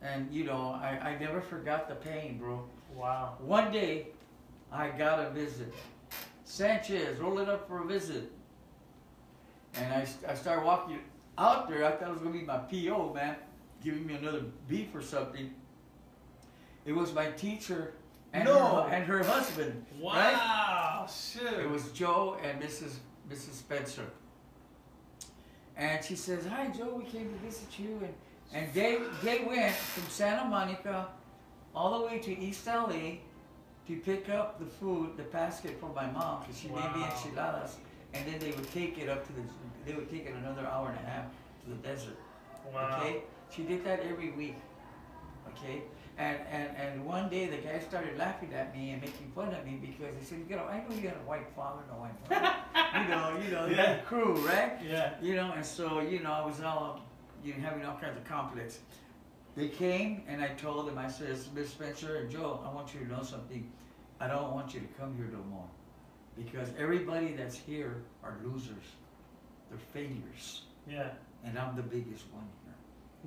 and 0.00 0.32
you 0.32 0.44
know, 0.44 0.78
I, 0.82 1.10
I 1.10 1.18
never 1.18 1.40
forgot 1.40 1.88
the 1.88 1.94
pain, 1.96 2.38
bro. 2.38 2.64
Wow. 2.94 3.36
One 3.40 3.70
day, 3.70 4.08
I 4.70 4.88
got 4.88 5.18
a 5.18 5.30
visit. 5.30 5.72
Sanchez, 6.44 7.18
roll 7.18 7.38
it 7.38 7.48
up 7.48 7.68
for 7.68 7.82
a 7.82 7.86
visit. 7.86 8.30
And 9.74 9.92
I, 9.92 10.06
I 10.28 10.34
started 10.34 10.64
walking 10.64 10.98
out 11.38 11.68
there. 11.68 11.84
I 11.84 11.92
thought 11.92 12.08
it 12.08 12.12
was 12.12 12.20
gonna 12.20 12.32
be 12.32 12.42
my 12.42 12.58
PO, 12.58 13.14
man, 13.14 13.36
giving 13.82 14.06
me 14.06 14.14
another 14.14 14.42
beef 14.68 14.94
or 14.94 15.02
something. 15.02 15.50
It 16.84 16.92
was 16.92 17.14
my 17.14 17.30
teacher 17.30 17.94
and 18.32 18.44
No. 18.44 18.82
her 18.84 18.94
and 18.94 19.04
her 19.04 19.22
husband. 19.22 19.84
Wow. 20.00 21.06
Shoot. 21.08 21.60
It 21.60 21.70
was 21.70 21.90
Joe 21.92 22.38
and 22.42 22.60
Mrs. 22.60 22.96
Mrs. 23.30 23.52
Spencer. 23.54 24.06
And 25.76 26.04
she 26.04 26.16
says, 26.16 26.46
"Hi, 26.46 26.68
Joe. 26.68 26.94
We 26.96 27.04
came 27.04 27.32
to 27.32 27.38
visit 27.38 27.78
you." 27.78 27.98
And 28.02 28.14
and 28.54 28.74
they 28.74 28.98
they 29.22 29.44
went 29.44 29.74
from 29.74 30.04
Santa 30.10 30.44
Monica 30.48 31.08
all 31.74 31.98
the 32.00 32.06
way 32.06 32.18
to 32.18 32.38
East 32.38 32.66
LA 32.66 33.18
to 33.86 33.96
pick 34.04 34.28
up 34.28 34.58
the 34.58 34.66
food, 34.66 35.16
the 35.16 35.22
basket 35.24 35.80
for 35.80 35.88
my 35.94 36.06
mom, 36.10 36.40
because 36.40 36.58
she 36.60 36.68
made 36.68 36.76
me 36.94 37.00
Wow. 37.00 37.10
enchiladas. 37.10 37.76
And 38.14 38.26
then 38.30 38.38
they 38.38 38.50
would 38.52 38.70
take 38.72 38.98
it 38.98 39.08
up 39.08 39.26
to 39.26 39.32
the. 39.32 39.42
They 39.86 39.94
would 39.94 40.10
take 40.10 40.26
it 40.26 40.34
another 40.34 40.66
hour 40.66 40.88
and 40.90 40.98
a 40.98 41.10
half 41.10 41.24
to 41.64 41.70
the 41.70 41.76
desert. 41.76 42.16
Wow. 42.72 42.98
Okay, 43.00 43.22
she 43.50 43.62
did 43.64 43.82
that 43.84 44.00
every 44.00 44.30
week. 44.32 44.56
Okay, 45.48 45.82
and 46.18 46.38
and 46.50 46.76
and 46.76 47.04
one 47.04 47.28
day 47.28 47.46
the 47.46 47.56
guy 47.56 47.78
started 47.78 48.16
laughing 48.18 48.52
at 48.54 48.76
me 48.76 48.90
and 48.90 49.00
making 49.00 49.30
fun 49.34 49.54
of 49.54 49.64
me 49.64 49.78
because 49.80 50.14
he 50.18 50.24
said, 50.24 50.38
you 50.48 50.56
know, 50.56 50.64
I 50.64 50.78
know 50.78 50.94
you 50.94 51.02
got 51.02 51.16
a 51.16 51.26
white 51.26 51.48
father 51.56 51.82
and 51.82 51.96
a 51.96 52.00
white 52.00 52.30
mother. 52.30 52.54
you 53.02 53.08
know, 53.08 53.38
you 53.44 53.50
know, 53.50 53.66
Yeah. 53.66 53.96
yeah. 53.96 53.96
crew, 54.00 54.34
right? 54.46 54.78
Yeah. 54.86 55.14
You 55.20 55.34
know, 55.36 55.52
and 55.52 55.64
so 55.64 56.00
you 56.00 56.20
know, 56.20 56.32
I 56.32 56.44
was 56.44 56.60
all 56.60 57.00
you 57.44 57.54
know, 57.54 57.60
having 57.60 57.84
all 57.84 57.96
kinds 57.98 58.16
of 58.16 58.24
conflicts. 58.24 58.78
They 59.54 59.68
came 59.68 60.22
and 60.28 60.42
I 60.42 60.48
told 60.48 60.86
them, 60.88 60.96
I 60.96 61.08
said, 61.08 61.36
Miss 61.54 61.70
Spencer 61.70 62.16
and 62.16 62.30
Joe, 62.30 62.60
I 62.64 62.72
want 62.72 62.94
you 62.94 63.00
to 63.00 63.08
know 63.12 63.22
something. 63.22 63.70
I 64.20 64.26
don't 64.26 64.52
want 64.52 64.72
you 64.72 64.80
to 64.80 64.86
come 64.98 65.14
here 65.16 65.28
no 65.30 65.42
more. 65.50 65.66
Because 66.36 66.68
everybody 66.78 67.32
that's 67.34 67.56
here 67.56 68.02
are 68.22 68.36
losers. 68.42 68.84
They're 69.68 69.78
failures. 69.92 70.62
Yeah. 70.88 71.08
And 71.44 71.58
I'm 71.58 71.76
the 71.76 71.82
biggest 71.82 72.24
one 72.32 72.46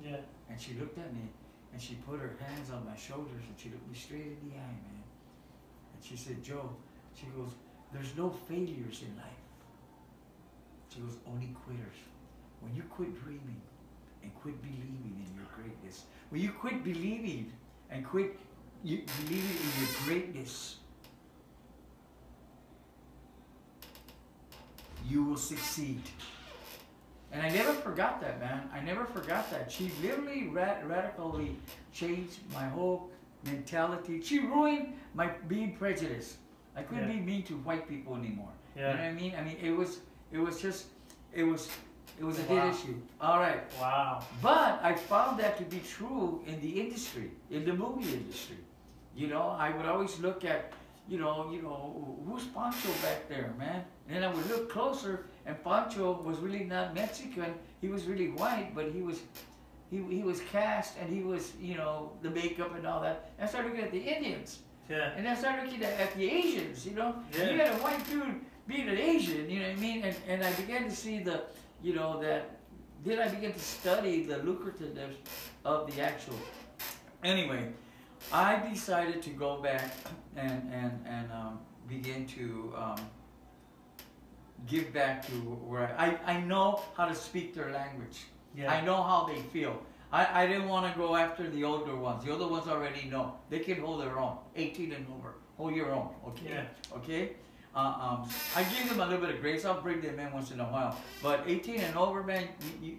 here. 0.02 0.10
Yeah. 0.12 0.50
And 0.50 0.60
she 0.60 0.72
looked 0.74 0.98
at 0.98 1.12
me 1.14 1.20
and 1.76 1.82
she 1.82 1.94
put 2.08 2.18
her 2.18 2.34
hands 2.40 2.70
on 2.70 2.86
my 2.86 2.96
shoulders 2.96 3.44
and 3.46 3.54
she 3.58 3.68
looked 3.68 3.86
me 3.86 3.94
straight 3.94 4.22
in 4.22 4.48
the 4.48 4.56
eye, 4.56 4.78
man. 4.88 5.04
And 5.92 6.02
she 6.02 6.16
said, 6.16 6.42
Joe, 6.42 6.70
she 7.14 7.26
goes, 7.36 7.50
there's 7.92 8.16
no 8.16 8.30
failures 8.30 9.02
in 9.02 9.14
life. 9.18 9.44
She 10.88 11.00
goes, 11.00 11.18
only 11.28 11.54
quitters. 11.66 11.98
When 12.62 12.74
you 12.74 12.82
quit 12.84 13.22
dreaming, 13.22 13.60
and 14.22 14.34
quit 14.40 14.60
believing 14.62 15.22
in 15.28 15.36
your 15.36 15.44
greatness. 15.54 16.04
When 16.30 16.40
you 16.40 16.50
quit 16.50 16.82
believing 16.82 17.52
and 17.90 18.06
quit 18.06 18.38
you, 18.82 19.02
believing 19.26 19.50
in 19.50 19.82
your 19.82 19.90
greatness, 20.06 20.76
you 25.06 25.24
will 25.24 25.36
succeed. 25.36 26.00
And 27.32 27.42
I 27.42 27.48
never 27.50 27.72
forgot 27.72 28.20
that, 28.20 28.40
man. 28.40 28.68
I 28.72 28.80
never 28.80 29.04
forgot 29.04 29.50
that. 29.50 29.70
She 29.70 29.90
literally 30.02 30.48
ra- 30.48 30.76
radically 30.84 31.56
changed 31.92 32.38
my 32.52 32.64
whole 32.68 33.10
mentality. 33.44 34.22
She 34.22 34.38
ruined 34.40 34.94
my 35.14 35.28
being 35.48 35.76
prejudiced. 35.76 36.36
I 36.76 36.82
couldn't 36.82 37.08
Yeah. 37.10 37.16
be 37.16 37.20
mean 37.20 37.42
to 37.44 37.54
white 37.58 37.88
people 37.88 38.14
anymore. 38.16 38.50
You 38.74 38.82
know 38.82 38.88
Yeah. 38.88 38.94
what 38.96 39.04
I 39.04 39.12
mean? 39.12 39.34
I 39.38 39.42
mean, 39.42 39.56
it 39.60 39.70
was, 39.72 40.00
it 40.32 40.38
was 40.38 40.60
just, 40.60 40.86
it 41.32 41.42
was, 41.44 41.68
it 42.18 42.24
was 42.24 42.38
a 42.38 42.42
Wow. 42.42 42.48
dead 42.56 42.74
issue. 42.74 42.96
All 43.20 43.38
right. 43.38 43.60
Wow. 43.80 44.22
But 44.40 44.80
I 44.82 44.94
found 44.94 45.38
that 45.40 45.56
to 45.58 45.64
be 45.64 45.80
true 45.80 46.42
in 46.46 46.60
the 46.60 46.80
industry, 46.80 47.30
in 47.50 47.64
the 47.64 47.72
movie 47.74 48.12
industry. 48.14 48.58
You 49.14 49.28
know, 49.28 49.48
I 49.58 49.70
would 49.70 49.86
always 49.86 50.18
look 50.20 50.44
at, 50.44 50.72
you 51.08 51.18
know, 51.18 51.50
you 51.50 51.62
know, 51.62 52.18
who's 52.26 52.44
Pancho 52.48 52.90
back 53.02 53.28
there, 53.28 53.52
man? 53.58 53.84
And 54.08 54.16
then 54.16 54.24
I 54.24 54.32
would 54.34 54.46
look 54.48 54.70
closer, 54.70 55.26
and 55.46 55.62
Pancho 55.64 56.20
was 56.22 56.38
really 56.38 56.64
not 56.64 56.94
Mexican. 56.94 57.54
He 57.80 57.88
was 57.88 58.04
really 58.04 58.28
white, 58.30 58.74
but 58.74 58.90
he 58.90 59.00
was, 59.02 59.20
he, 59.90 59.98
he 60.10 60.22
was 60.22 60.40
cast, 60.52 60.98
and 61.00 61.08
he 61.12 61.22
was, 61.22 61.52
you 61.60 61.76
know, 61.76 62.12
the 62.22 62.30
makeup 62.30 62.74
and 62.76 62.86
all 62.86 63.00
that. 63.02 63.30
And 63.38 63.48
I 63.48 63.50
started 63.50 63.68
looking 63.70 63.84
at 63.84 63.92
the 63.92 64.00
Indians, 64.16 64.58
Yeah. 64.90 65.12
and 65.16 65.26
I 65.28 65.34
started 65.34 65.64
looking 65.64 65.84
at, 65.84 65.94
at 66.00 66.14
the 66.16 66.26
Asians. 66.30 66.84
You 66.86 66.94
know, 66.94 67.14
Yeah. 67.32 67.50
you 67.50 67.58
had 67.58 67.72
a 67.78 67.80
white 67.84 68.02
dude 68.10 68.40
being 68.66 68.88
an 68.88 68.98
Asian. 68.98 69.48
You 69.50 69.60
know 69.60 69.68
what 69.68 69.78
I 69.78 69.80
mean? 69.80 70.02
And 70.04 70.16
and 70.28 70.42
I 70.44 70.52
began 70.62 70.84
to 70.84 70.94
see 71.04 71.16
the, 71.22 71.36
you 71.82 71.94
know, 71.94 72.20
that. 72.22 72.42
Then 73.04 73.20
I 73.20 73.28
began 73.28 73.52
to 73.52 73.58
study 73.60 74.24
the 74.24 74.36
lucrativeness 74.48 75.14
of 75.64 75.86
the 75.86 76.00
actual. 76.02 76.38
Anyway, 77.22 77.68
I 78.32 78.56
decided 78.72 79.22
to 79.22 79.30
go 79.30 79.62
back 79.62 79.94
and 80.36 80.62
and 80.72 80.92
and 81.06 81.26
um, 81.30 81.58
begin 81.88 82.26
to 82.36 82.72
um, 82.76 82.98
give 84.66 84.92
back 84.92 85.26
to 85.26 85.32
where 85.32 85.94
I, 85.98 86.18
I 86.26 86.40
know 86.40 86.82
how 86.96 87.06
to 87.06 87.14
speak 87.14 87.54
their 87.54 87.70
language. 87.70 88.24
Yeah. 88.54 88.72
I 88.72 88.84
know 88.84 89.02
how 89.02 89.26
they 89.26 89.40
feel. 89.52 89.82
I, 90.12 90.42
I 90.42 90.46
didn't 90.46 90.68
want 90.68 90.90
to 90.90 90.98
go 90.98 91.16
after 91.16 91.48
the 91.48 91.64
older 91.64 91.94
ones. 91.94 92.24
The 92.24 92.32
older 92.32 92.46
ones 92.46 92.68
already 92.68 93.08
know. 93.08 93.34
They 93.50 93.58
can 93.60 93.80
hold 93.80 94.00
their 94.00 94.18
own. 94.18 94.38
18 94.54 94.92
and 94.92 95.06
over. 95.14 95.34
Hold 95.56 95.74
your 95.74 95.92
own. 95.92 96.10
Okay? 96.28 96.50
Yeah. 96.50 96.96
Okay? 96.96 97.32
Uh, 97.74 97.78
um, 97.78 98.28
I 98.54 98.62
give 98.64 98.88
them 98.88 99.00
a 99.00 99.06
little 99.06 99.20
bit 99.20 99.34
of 99.34 99.40
grace. 99.40 99.64
I'll 99.64 99.80
bring 99.80 100.00
them 100.00 100.18
in 100.18 100.32
once 100.32 100.50
in 100.50 100.60
a 100.60 100.64
while. 100.64 100.96
But 101.22 101.44
18 101.46 101.80
and 101.80 101.96
over, 101.96 102.22
man, 102.22 102.48
you, 102.80 102.96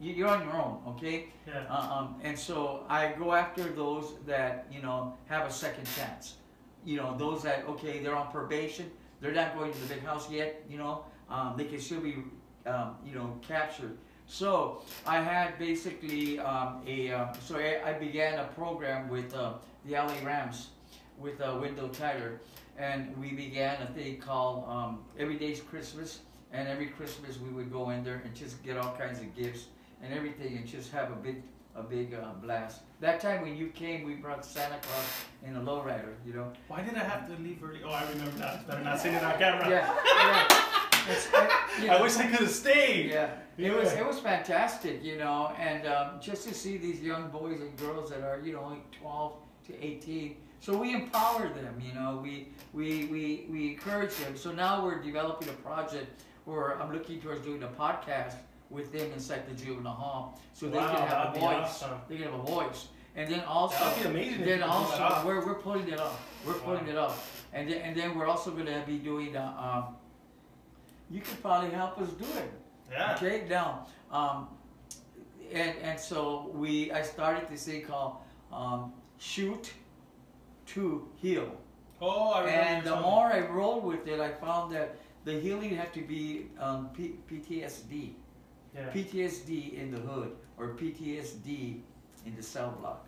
you, 0.00 0.12
you're 0.12 0.28
on 0.28 0.44
your 0.44 0.54
own. 0.54 0.80
Okay? 0.88 1.26
Yeah. 1.46 1.64
Uh, 1.68 1.94
um, 1.94 2.20
and 2.22 2.38
so 2.38 2.84
I 2.88 3.12
go 3.18 3.32
after 3.32 3.64
those 3.64 4.12
that, 4.26 4.66
you 4.70 4.82
know, 4.82 5.14
have 5.26 5.48
a 5.48 5.52
second 5.52 5.86
chance. 5.96 6.34
You 6.84 6.98
know, 6.98 7.16
those 7.16 7.42
that, 7.42 7.64
okay, 7.70 8.00
they're 8.00 8.14
on 8.14 8.30
probation. 8.30 8.90
They're 9.24 9.32
not 9.32 9.56
going 9.56 9.72
to 9.72 9.78
the 9.78 9.94
big 9.94 10.04
house 10.04 10.30
yet, 10.30 10.62
you 10.68 10.76
know. 10.76 11.06
Um, 11.30 11.54
they 11.56 11.64
can 11.64 11.80
still 11.80 12.00
be, 12.00 12.16
um, 12.66 12.96
you 13.06 13.14
know, 13.14 13.38
captured. 13.40 13.96
So 14.26 14.82
I 15.06 15.22
had 15.22 15.58
basically 15.58 16.38
um, 16.40 16.82
a, 16.86 17.10
um, 17.10 17.30
so 17.40 17.56
I, 17.56 17.80
I 17.88 17.92
began 17.94 18.38
a 18.38 18.44
program 18.48 19.08
with 19.08 19.34
uh, 19.34 19.54
the 19.86 19.94
LA 19.94 20.12
Rams, 20.22 20.68
with 21.18 21.40
uh, 21.40 21.56
Wendell 21.58 21.88
Tyler. 21.88 22.38
And 22.76 23.16
we 23.16 23.32
began 23.32 23.80
a 23.80 23.86
thing 23.86 24.18
called 24.18 24.68
um, 24.68 24.98
Every 25.18 25.36
Day's 25.36 25.62
Christmas. 25.62 26.20
And 26.52 26.68
every 26.68 26.88
Christmas 26.88 27.38
we 27.38 27.48
would 27.48 27.72
go 27.72 27.90
in 27.90 28.04
there 28.04 28.20
and 28.26 28.34
just 28.34 28.62
get 28.62 28.76
all 28.76 28.94
kinds 28.94 29.20
of 29.20 29.34
gifts 29.34 29.68
and 30.02 30.12
everything 30.12 30.58
and 30.58 30.66
just 30.66 30.92
have 30.92 31.10
a 31.10 31.16
big 31.16 31.42
a 31.74 31.82
big 31.82 32.14
uh, 32.14 32.32
blast. 32.42 32.82
That 33.00 33.20
time 33.20 33.42
when 33.42 33.56
you 33.56 33.68
came, 33.68 34.04
we 34.04 34.14
brought 34.14 34.44
Santa 34.44 34.78
Claus 34.80 35.06
in 35.44 35.56
a 35.56 35.60
lowrider, 35.60 36.14
you 36.26 36.32
know. 36.32 36.52
Why 36.68 36.82
did 36.82 36.94
I 36.94 37.04
have 37.04 37.26
to 37.28 37.42
leave 37.42 37.62
early? 37.62 37.80
Oh, 37.84 37.90
I 37.90 38.08
remember 38.10 38.38
that. 38.38 38.54
It's 38.56 38.64
better 38.64 38.84
not 38.84 39.04
it 39.04 39.22
on 39.22 39.38
camera. 39.38 39.68
Yeah, 39.68 39.94
yeah. 40.04 40.48
Uh, 41.06 41.48
you 41.82 41.90
I 41.90 42.00
wish 42.00 42.16
I 42.16 42.26
could 42.26 42.40
have 42.40 42.50
stayed. 42.50 43.10
Yeah, 43.10 43.30
it 43.58 43.74
was 43.74 43.92
it 43.92 44.06
was 44.06 44.20
fantastic, 44.20 45.04
you 45.04 45.18
know, 45.18 45.52
and 45.58 45.86
um, 45.86 46.20
just 46.20 46.48
to 46.48 46.54
see 46.54 46.78
these 46.78 47.02
young 47.02 47.28
boys 47.28 47.60
and 47.60 47.76
girls 47.76 48.10
that 48.10 48.22
are 48.22 48.40
you 48.42 48.54
know 48.54 48.68
like 48.68 48.90
12 48.92 49.34
to 49.66 49.84
18. 49.84 50.36
So 50.60 50.78
we 50.78 50.94
empower 50.94 51.48
them, 51.48 51.78
you 51.78 51.92
know, 51.92 52.20
we 52.22 52.48
we 52.72 53.04
we 53.06 53.46
we 53.50 53.68
encourage 53.72 54.16
them. 54.16 54.34
So 54.36 54.50
now 54.50 54.82
we're 54.82 55.02
developing 55.02 55.48
a 55.50 55.58
project 55.68 56.22
where 56.46 56.80
I'm 56.80 56.90
looking 56.90 57.20
towards 57.20 57.44
doing 57.44 57.62
a 57.62 57.68
podcast 57.68 58.36
with 58.70 58.92
them 58.92 59.12
inside 59.12 59.46
the 59.48 59.54
juvenile 59.54 59.92
hall, 59.92 60.40
so 60.52 60.66
they 60.68 60.78
Wow, 60.78 60.94
can 60.96 61.06
have 61.08 61.36
a 61.36 61.38
voice. 61.40 61.50
awesome. 61.64 61.98
They 62.08 62.16
can 62.16 62.24
have 62.30 62.40
a 62.40 62.42
voice, 62.42 62.88
and 63.14 63.30
then 63.32 63.40
also 63.44 63.84
That 63.84 63.96
would 63.96 64.02
be 64.04 64.08
amazing. 64.10 64.32
if 64.34 64.38
you 64.40 64.44
then 64.46 64.62
also 64.62 65.22
we're, 65.26 65.44
we're 65.46 65.54
pulling 65.60 65.88
it 65.88 66.00
off. 66.00 66.20
We're 66.46 66.54
pulling 66.54 66.86
Wow. 66.86 66.92
it 66.92 66.96
off, 66.98 67.46
and 67.52 67.68
then, 67.68 67.78
and 67.82 67.96
then 67.96 68.16
we're 68.18 68.26
also 68.26 68.50
going 68.50 68.66
to 68.66 68.82
be 68.86 68.98
doing. 68.98 69.36
Uh, 69.36 69.82
um, 69.86 69.96
you 71.10 71.20
could 71.20 71.40
probably 71.42 71.70
help 71.70 71.98
us 72.00 72.08
do 72.10 72.24
it. 72.38 72.50
Yeah. 72.90 73.14
Okay, 73.16 73.44
now, 73.48 73.86
um, 74.10 74.48
and 75.52 75.76
and 75.82 76.00
so 76.00 76.50
we 76.54 76.90
I 76.92 77.02
started 77.02 77.48
this 77.50 77.64
thing 77.66 77.82
called 77.84 78.16
um, 78.52 78.92
shoot 79.18 79.72
to 80.66 81.06
heal, 81.16 81.52
Oh, 82.00 82.32
I 82.32 82.40
remember. 82.40 82.60
and 82.60 82.86
the 82.86 82.96
more 82.96 83.26
I 83.26 83.40
rolled 83.40 83.84
with 83.84 84.06
it, 84.08 84.18
I 84.18 84.30
found 84.32 84.74
that 84.74 84.96
the 85.24 85.38
healing 85.38 85.76
had 85.76 85.92
to 85.94 86.00
be 86.00 86.46
um, 86.58 86.88
P- 86.96 87.16
PTSD, 87.30 88.12
Yeah. 88.74 88.90
PTSD 88.92 89.74
in 89.78 89.90
the 89.90 89.98
hood 89.98 90.32
or 90.58 90.68
PTSD 90.74 91.80
in 92.26 92.36
the 92.36 92.42
cell 92.42 92.76
block. 92.80 93.06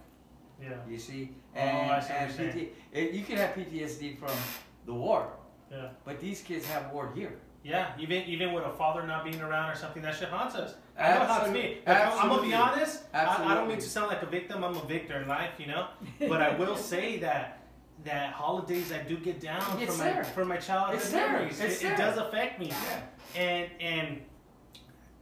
Yeah. 0.63 0.69
You 0.89 0.99
see, 0.99 1.31
Oh, 1.55 1.59
and, 1.59 1.91
I 1.93 2.01
see 2.01 2.13
and. 2.45 2.53
PT, 2.53 2.73
it, 2.93 3.13
you 3.13 3.25
can 3.25 3.37
have 3.39 3.55
PTSD 3.55 4.19
from 4.19 4.31
the 4.87 4.95
war, 4.95 5.29
Yeah. 5.71 5.89
but 6.05 6.21
these 6.21 6.41
kids 6.43 6.67
have 6.67 6.93
war 6.93 7.11
here. 7.15 7.35
Yeah. 7.65 7.91
Even 7.99 8.23
even 8.25 8.53
with 8.53 8.65
a 8.65 8.71
father 8.71 9.05
not 9.07 9.25
being 9.25 9.41
around 9.41 9.71
or 9.71 9.75
something, 9.75 10.01
that 10.03 10.15
shit 10.15 10.29
haunts 10.29 10.55
us. 10.55 10.75
I 10.99 11.15
know 11.15 11.25
how 11.27 11.47
me. 11.51 11.79
Like, 11.87 12.07
I'm, 12.07 12.29
gonna 12.29 12.43
be 12.43 12.55
honest. 12.55 13.03
I, 13.13 13.27
I 13.51 13.55
don't 13.55 13.67
mean 13.69 13.79
to 13.79 13.89
sound 13.89 14.09
like 14.09 14.23
a 14.23 14.27
victim. 14.27 14.63
I'm 14.65 14.77
a 14.77 14.85
victor 14.85 15.21
in 15.21 15.27
life, 15.29 15.51
you 15.59 15.67
know. 15.67 15.89
But 16.21 16.41
I 16.43 16.57
will 16.57 16.77
say 16.77 17.19
that 17.19 17.59
that 18.05 18.33
holidays 18.35 18.93
I 18.93 18.99
do 19.03 19.17
get 19.17 19.41
down 19.41 19.63
It's 19.81 19.97
from 19.97 20.07
my 20.07 20.13
there. 20.13 20.25
from 20.25 20.49
my 20.49 20.57
childhood 20.59 20.97
It's 21.01 21.13
memories. 21.13 21.61
It, 21.61 21.83
it 21.83 21.97
does 21.97 22.19
affect 22.19 22.61
me, 22.61 22.69
Yeah. 22.69 23.41
and 23.43 23.71
and 23.81 24.21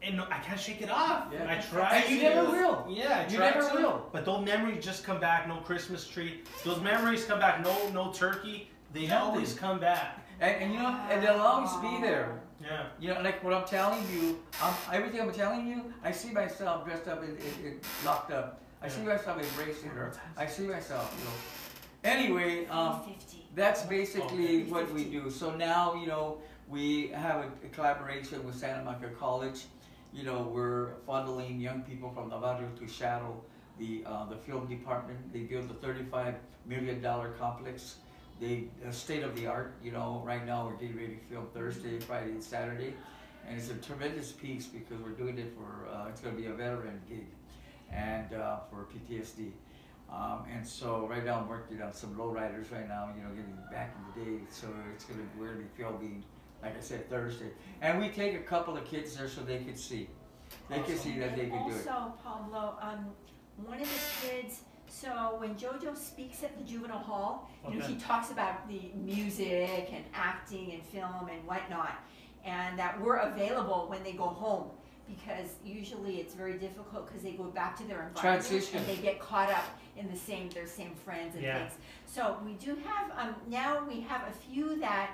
and 0.05 0.21
I 0.21 0.39
can't 0.39 0.61
shake 0.61 0.83
it 0.83 0.91
off. 0.91 1.27
Yeah. 1.33 1.47
I 1.49 1.61
try. 1.61 1.97
And 1.97 2.11
you 2.15 2.21
to. 2.21 2.35
never 2.35 2.51
will. 2.51 2.87
Yeah, 2.89 3.25
I 3.29 3.33
You 3.33 3.39
never 3.39 3.69
to. 3.69 3.75
will. 3.75 4.09
But 4.13 4.25
those 4.25 4.45
memories 4.45 4.85
just 4.85 5.05
come 5.05 5.19
back. 5.21 5.49
No 5.49 5.57
Christmas 5.57 6.07
tree. 6.07 6.43
Those 6.65 6.81
memories 6.81 7.25
come 7.25 7.39
back. 7.41 7.63
No 7.63 7.75
no 7.91 8.13
turkey. 8.13 8.71
They 8.93 9.07
Nothing. 9.07 9.17
always 9.19 9.55
come 9.55 9.81
back. 9.81 10.21
And, 10.41 10.63
and 10.63 10.73
you 10.73 10.79
know, 10.81 10.99
and 11.11 11.23
they'll 11.23 11.41
always 11.41 11.73
be 11.83 12.01
there. 12.01 12.41
Yeah. 12.63 12.87
You 13.01 13.09
know, 13.15 13.21
like 13.21 13.43
what 13.45 13.53
I'm 13.53 13.67
telling 13.67 14.03
you, 14.13 14.39
um, 14.63 14.75
everything 14.93 15.21
I'm 15.21 15.33
telling 15.33 15.67
you, 15.67 15.93
I 16.03 16.13
see 16.13 16.31
myself 16.31 16.85
dressed 16.87 17.09
up 17.09 17.23
and, 17.23 17.37
and, 17.37 17.65
and 17.67 17.81
locked 18.05 18.31
up. 18.31 18.61
I 18.83 18.89
see 18.89 19.03
myself 19.03 19.41
embracing 19.43 19.91
her. 19.91 20.13
I 20.37 20.47
see 20.47 20.67
myself, 20.67 21.15
you 21.19 21.25
know. 21.25 21.37
Anyway, 22.05 22.67
um, 22.67 23.01
that's 23.55 23.83
basically 23.83 24.63
Okay. 24.63 24.71
what 24.71 24.91
we 24.93 25.05
do. 25.05 25.31
So 25.31 25.55
now, 25.55 25.95
you 25.95 26.07
know, 26.07 26.39
we 26.69 27.09
have 27.09 27.37
a, 27.45 27.49
a 27.67 27.69
collaboration 27.73 28.45
with 28.45 28.55
Santa 28.55 28.83
Monica 28.85 29.09
College. 29.19 29.65
You 30.15 30.23
know, 30.23 30.43
we're 30.55 30.95
funneling 31.09 31.61
young 31.61 31.83
people 31.83 32.11
from 32.11 32.31
the 32.31 32.37
barrio 32.37 32.69
to 32.79 32.87
shadow 32.89 33.43
the 33.79 34.05
uh, 34.07 34.27
the 34.27 34.37
film 34.37 34.67
department. 34.67 35.33
They 35.33 35.41
built 35.41 35.71
a 35.71 35.75
35 35.75 36.37
million 36.67 37.03
dollar 37.03 37.31
complex. 37.31 37.97
They 38.41 38.69
uh, 38.87 38.91
state 38.93 39.25
of 39.25 39.35
the 39.37 39.47
art. 39.47 39.75
You 39.83 39.93
know, 39.93 40.23
right 40.25 40.47
now 40.47 40.67
we're 40.67 40.77
getting 40.77 40.97
ready 40.97 41.17
to 41.17 41.35
film 41.35 41.49
Thursday, 41.53 41.99
Friday, 41.99 42.31
and 42.31 42.43
Saturday, 42.43 42.95
and 43.49 43.59
it's 43.59 43.71
a 43.71 43.75
tremendous 43.75 44.31
piece 44.33 44.67
because 44.67 45.01
we're 45.01 45.19
doing 45.25 45.37
it 45.39 45.53
for. 45.57 45.89
Uh, 45.93 46.09
it's 46.09 46.21
going 46.21 46.37
to 46.37 46.41
be 46.41 46.47
a 46.47 46.55
veteran 46.55 47.01
gig, 47.09 47.27
and 47.93 48.33
uh, 48.35 48.59
for 48.71 48.87
PTSD. 48.93 49.51
Um, 50.13 50.45
and 50.53 50.67
so 50.67 51.09
right 51.09 51.25
now 51.25 51.41
I'm 51.41 51.49
working 51.49 51.83
on 51.83 51.93
some 51.93 52.15
lowriders 52.15 52.71
right 52.71 52.87
now, 52.87 53.11
you 53.17 53.23
know, 53.23 53.31
getting 53.31 53.59
back 53.73 53.97
in 53.97 54.25
the 54.25 54.31
day. 54.31 54.45
So 54.51 54.69
it's 54.95 55.05
gonna 55.05 55.23
be 55.23 55.45
really 55.45 55.65
feel 55.77 55.93
being, 55.93 56.23
like 56.65 56.77
I 56.79 56.81
said, 56.81 57.09
Thursday. 57.11 57.51
And 57.83 58.01
we 58.01 58.09
take 58.09 58.35
a 58.35 58.39
couple 58.43 58.77
of 58.77 58.85
kids 58.87 59.17
there 59.17 59.29
so 59.29 59.43
they 59.43 59.59
could 59.59 59.79
see. 59.79 60.09
They 60.71 60.79
could 60.81 60.99
see 60.99 61.19
that 61.19 61.37
they 61.37 61.45
could 61.47 61.67
do 61.67 61.75
it. 61.75 61.87
Also, 61.89 62.15
Pablo, 62.25 62.77
um, 62.81 63.07
one 63.67 63.81
of 63.81 63.89
the 63.89 64.27
kids, 64.29 64.63
so 64.89 65.35
when 65.39 65.55
JoJo 65.57 65.97
speaks 65.97 66.43
at 66.43 66.57
the 66.57 66.65
juvenile 66.65 66.99
hall, 66.99 67.51
you 67.69 67.79
know, 67.79 67.85
Okay. 67.85 67.95
he 67.95 68.01
talks 68.01 68.31
about 68.31 68.67
the 68.69 68.91
music 68.95 69.91
and 69.93 70.05
acting 70.15 70.73
and 70.73 70.83
film 70.85 71.29
and 71.31 71.47
whatnot, 71.47 71.99
and 72.45 72.79
that 72.79 72.99
we're 73.01 73.17
available 73.19 73.87
when 73.89 74.03
they 74.03 74.13
go 74.13 74.27
home. 74.29 74.71
Because 75.09 75.51
usually 75.65 76.17
it's 76.21 76.35
very 76.35 76.55
difficult 76.55 77.07
because 77.07 77.23
they 77.23 77.33
go 77.33 77.45
back 77.45 77.77
to 77.77 77.83
their 77.85 78.09
environment 78.09 78.47
Transition. 78.47 78.79
and 78.79 78.87
they 78.87 78.97
get 78.97 79.21
caught 79.21 79.51
up 79.51 79.65
in 79.97 80.11
the 80.11 80.17
same 80.17 80.49
their 80.51 80.67
same 80.67 80.95
friends 81.05 81.35
and 81.35 81.45
Yeah. 81.45 81.59
things. 81.67 81.79
So 82.07 82.39
we 82.45 82.55
do 82.55 82.77
have 82.87 83.11
um, 83.17 83.35
now 83.49 83.85
we 83.87 84.01
have 84.03 84.23
a 84.29 84.33
few 84.33 84.79
that 84.81 85.11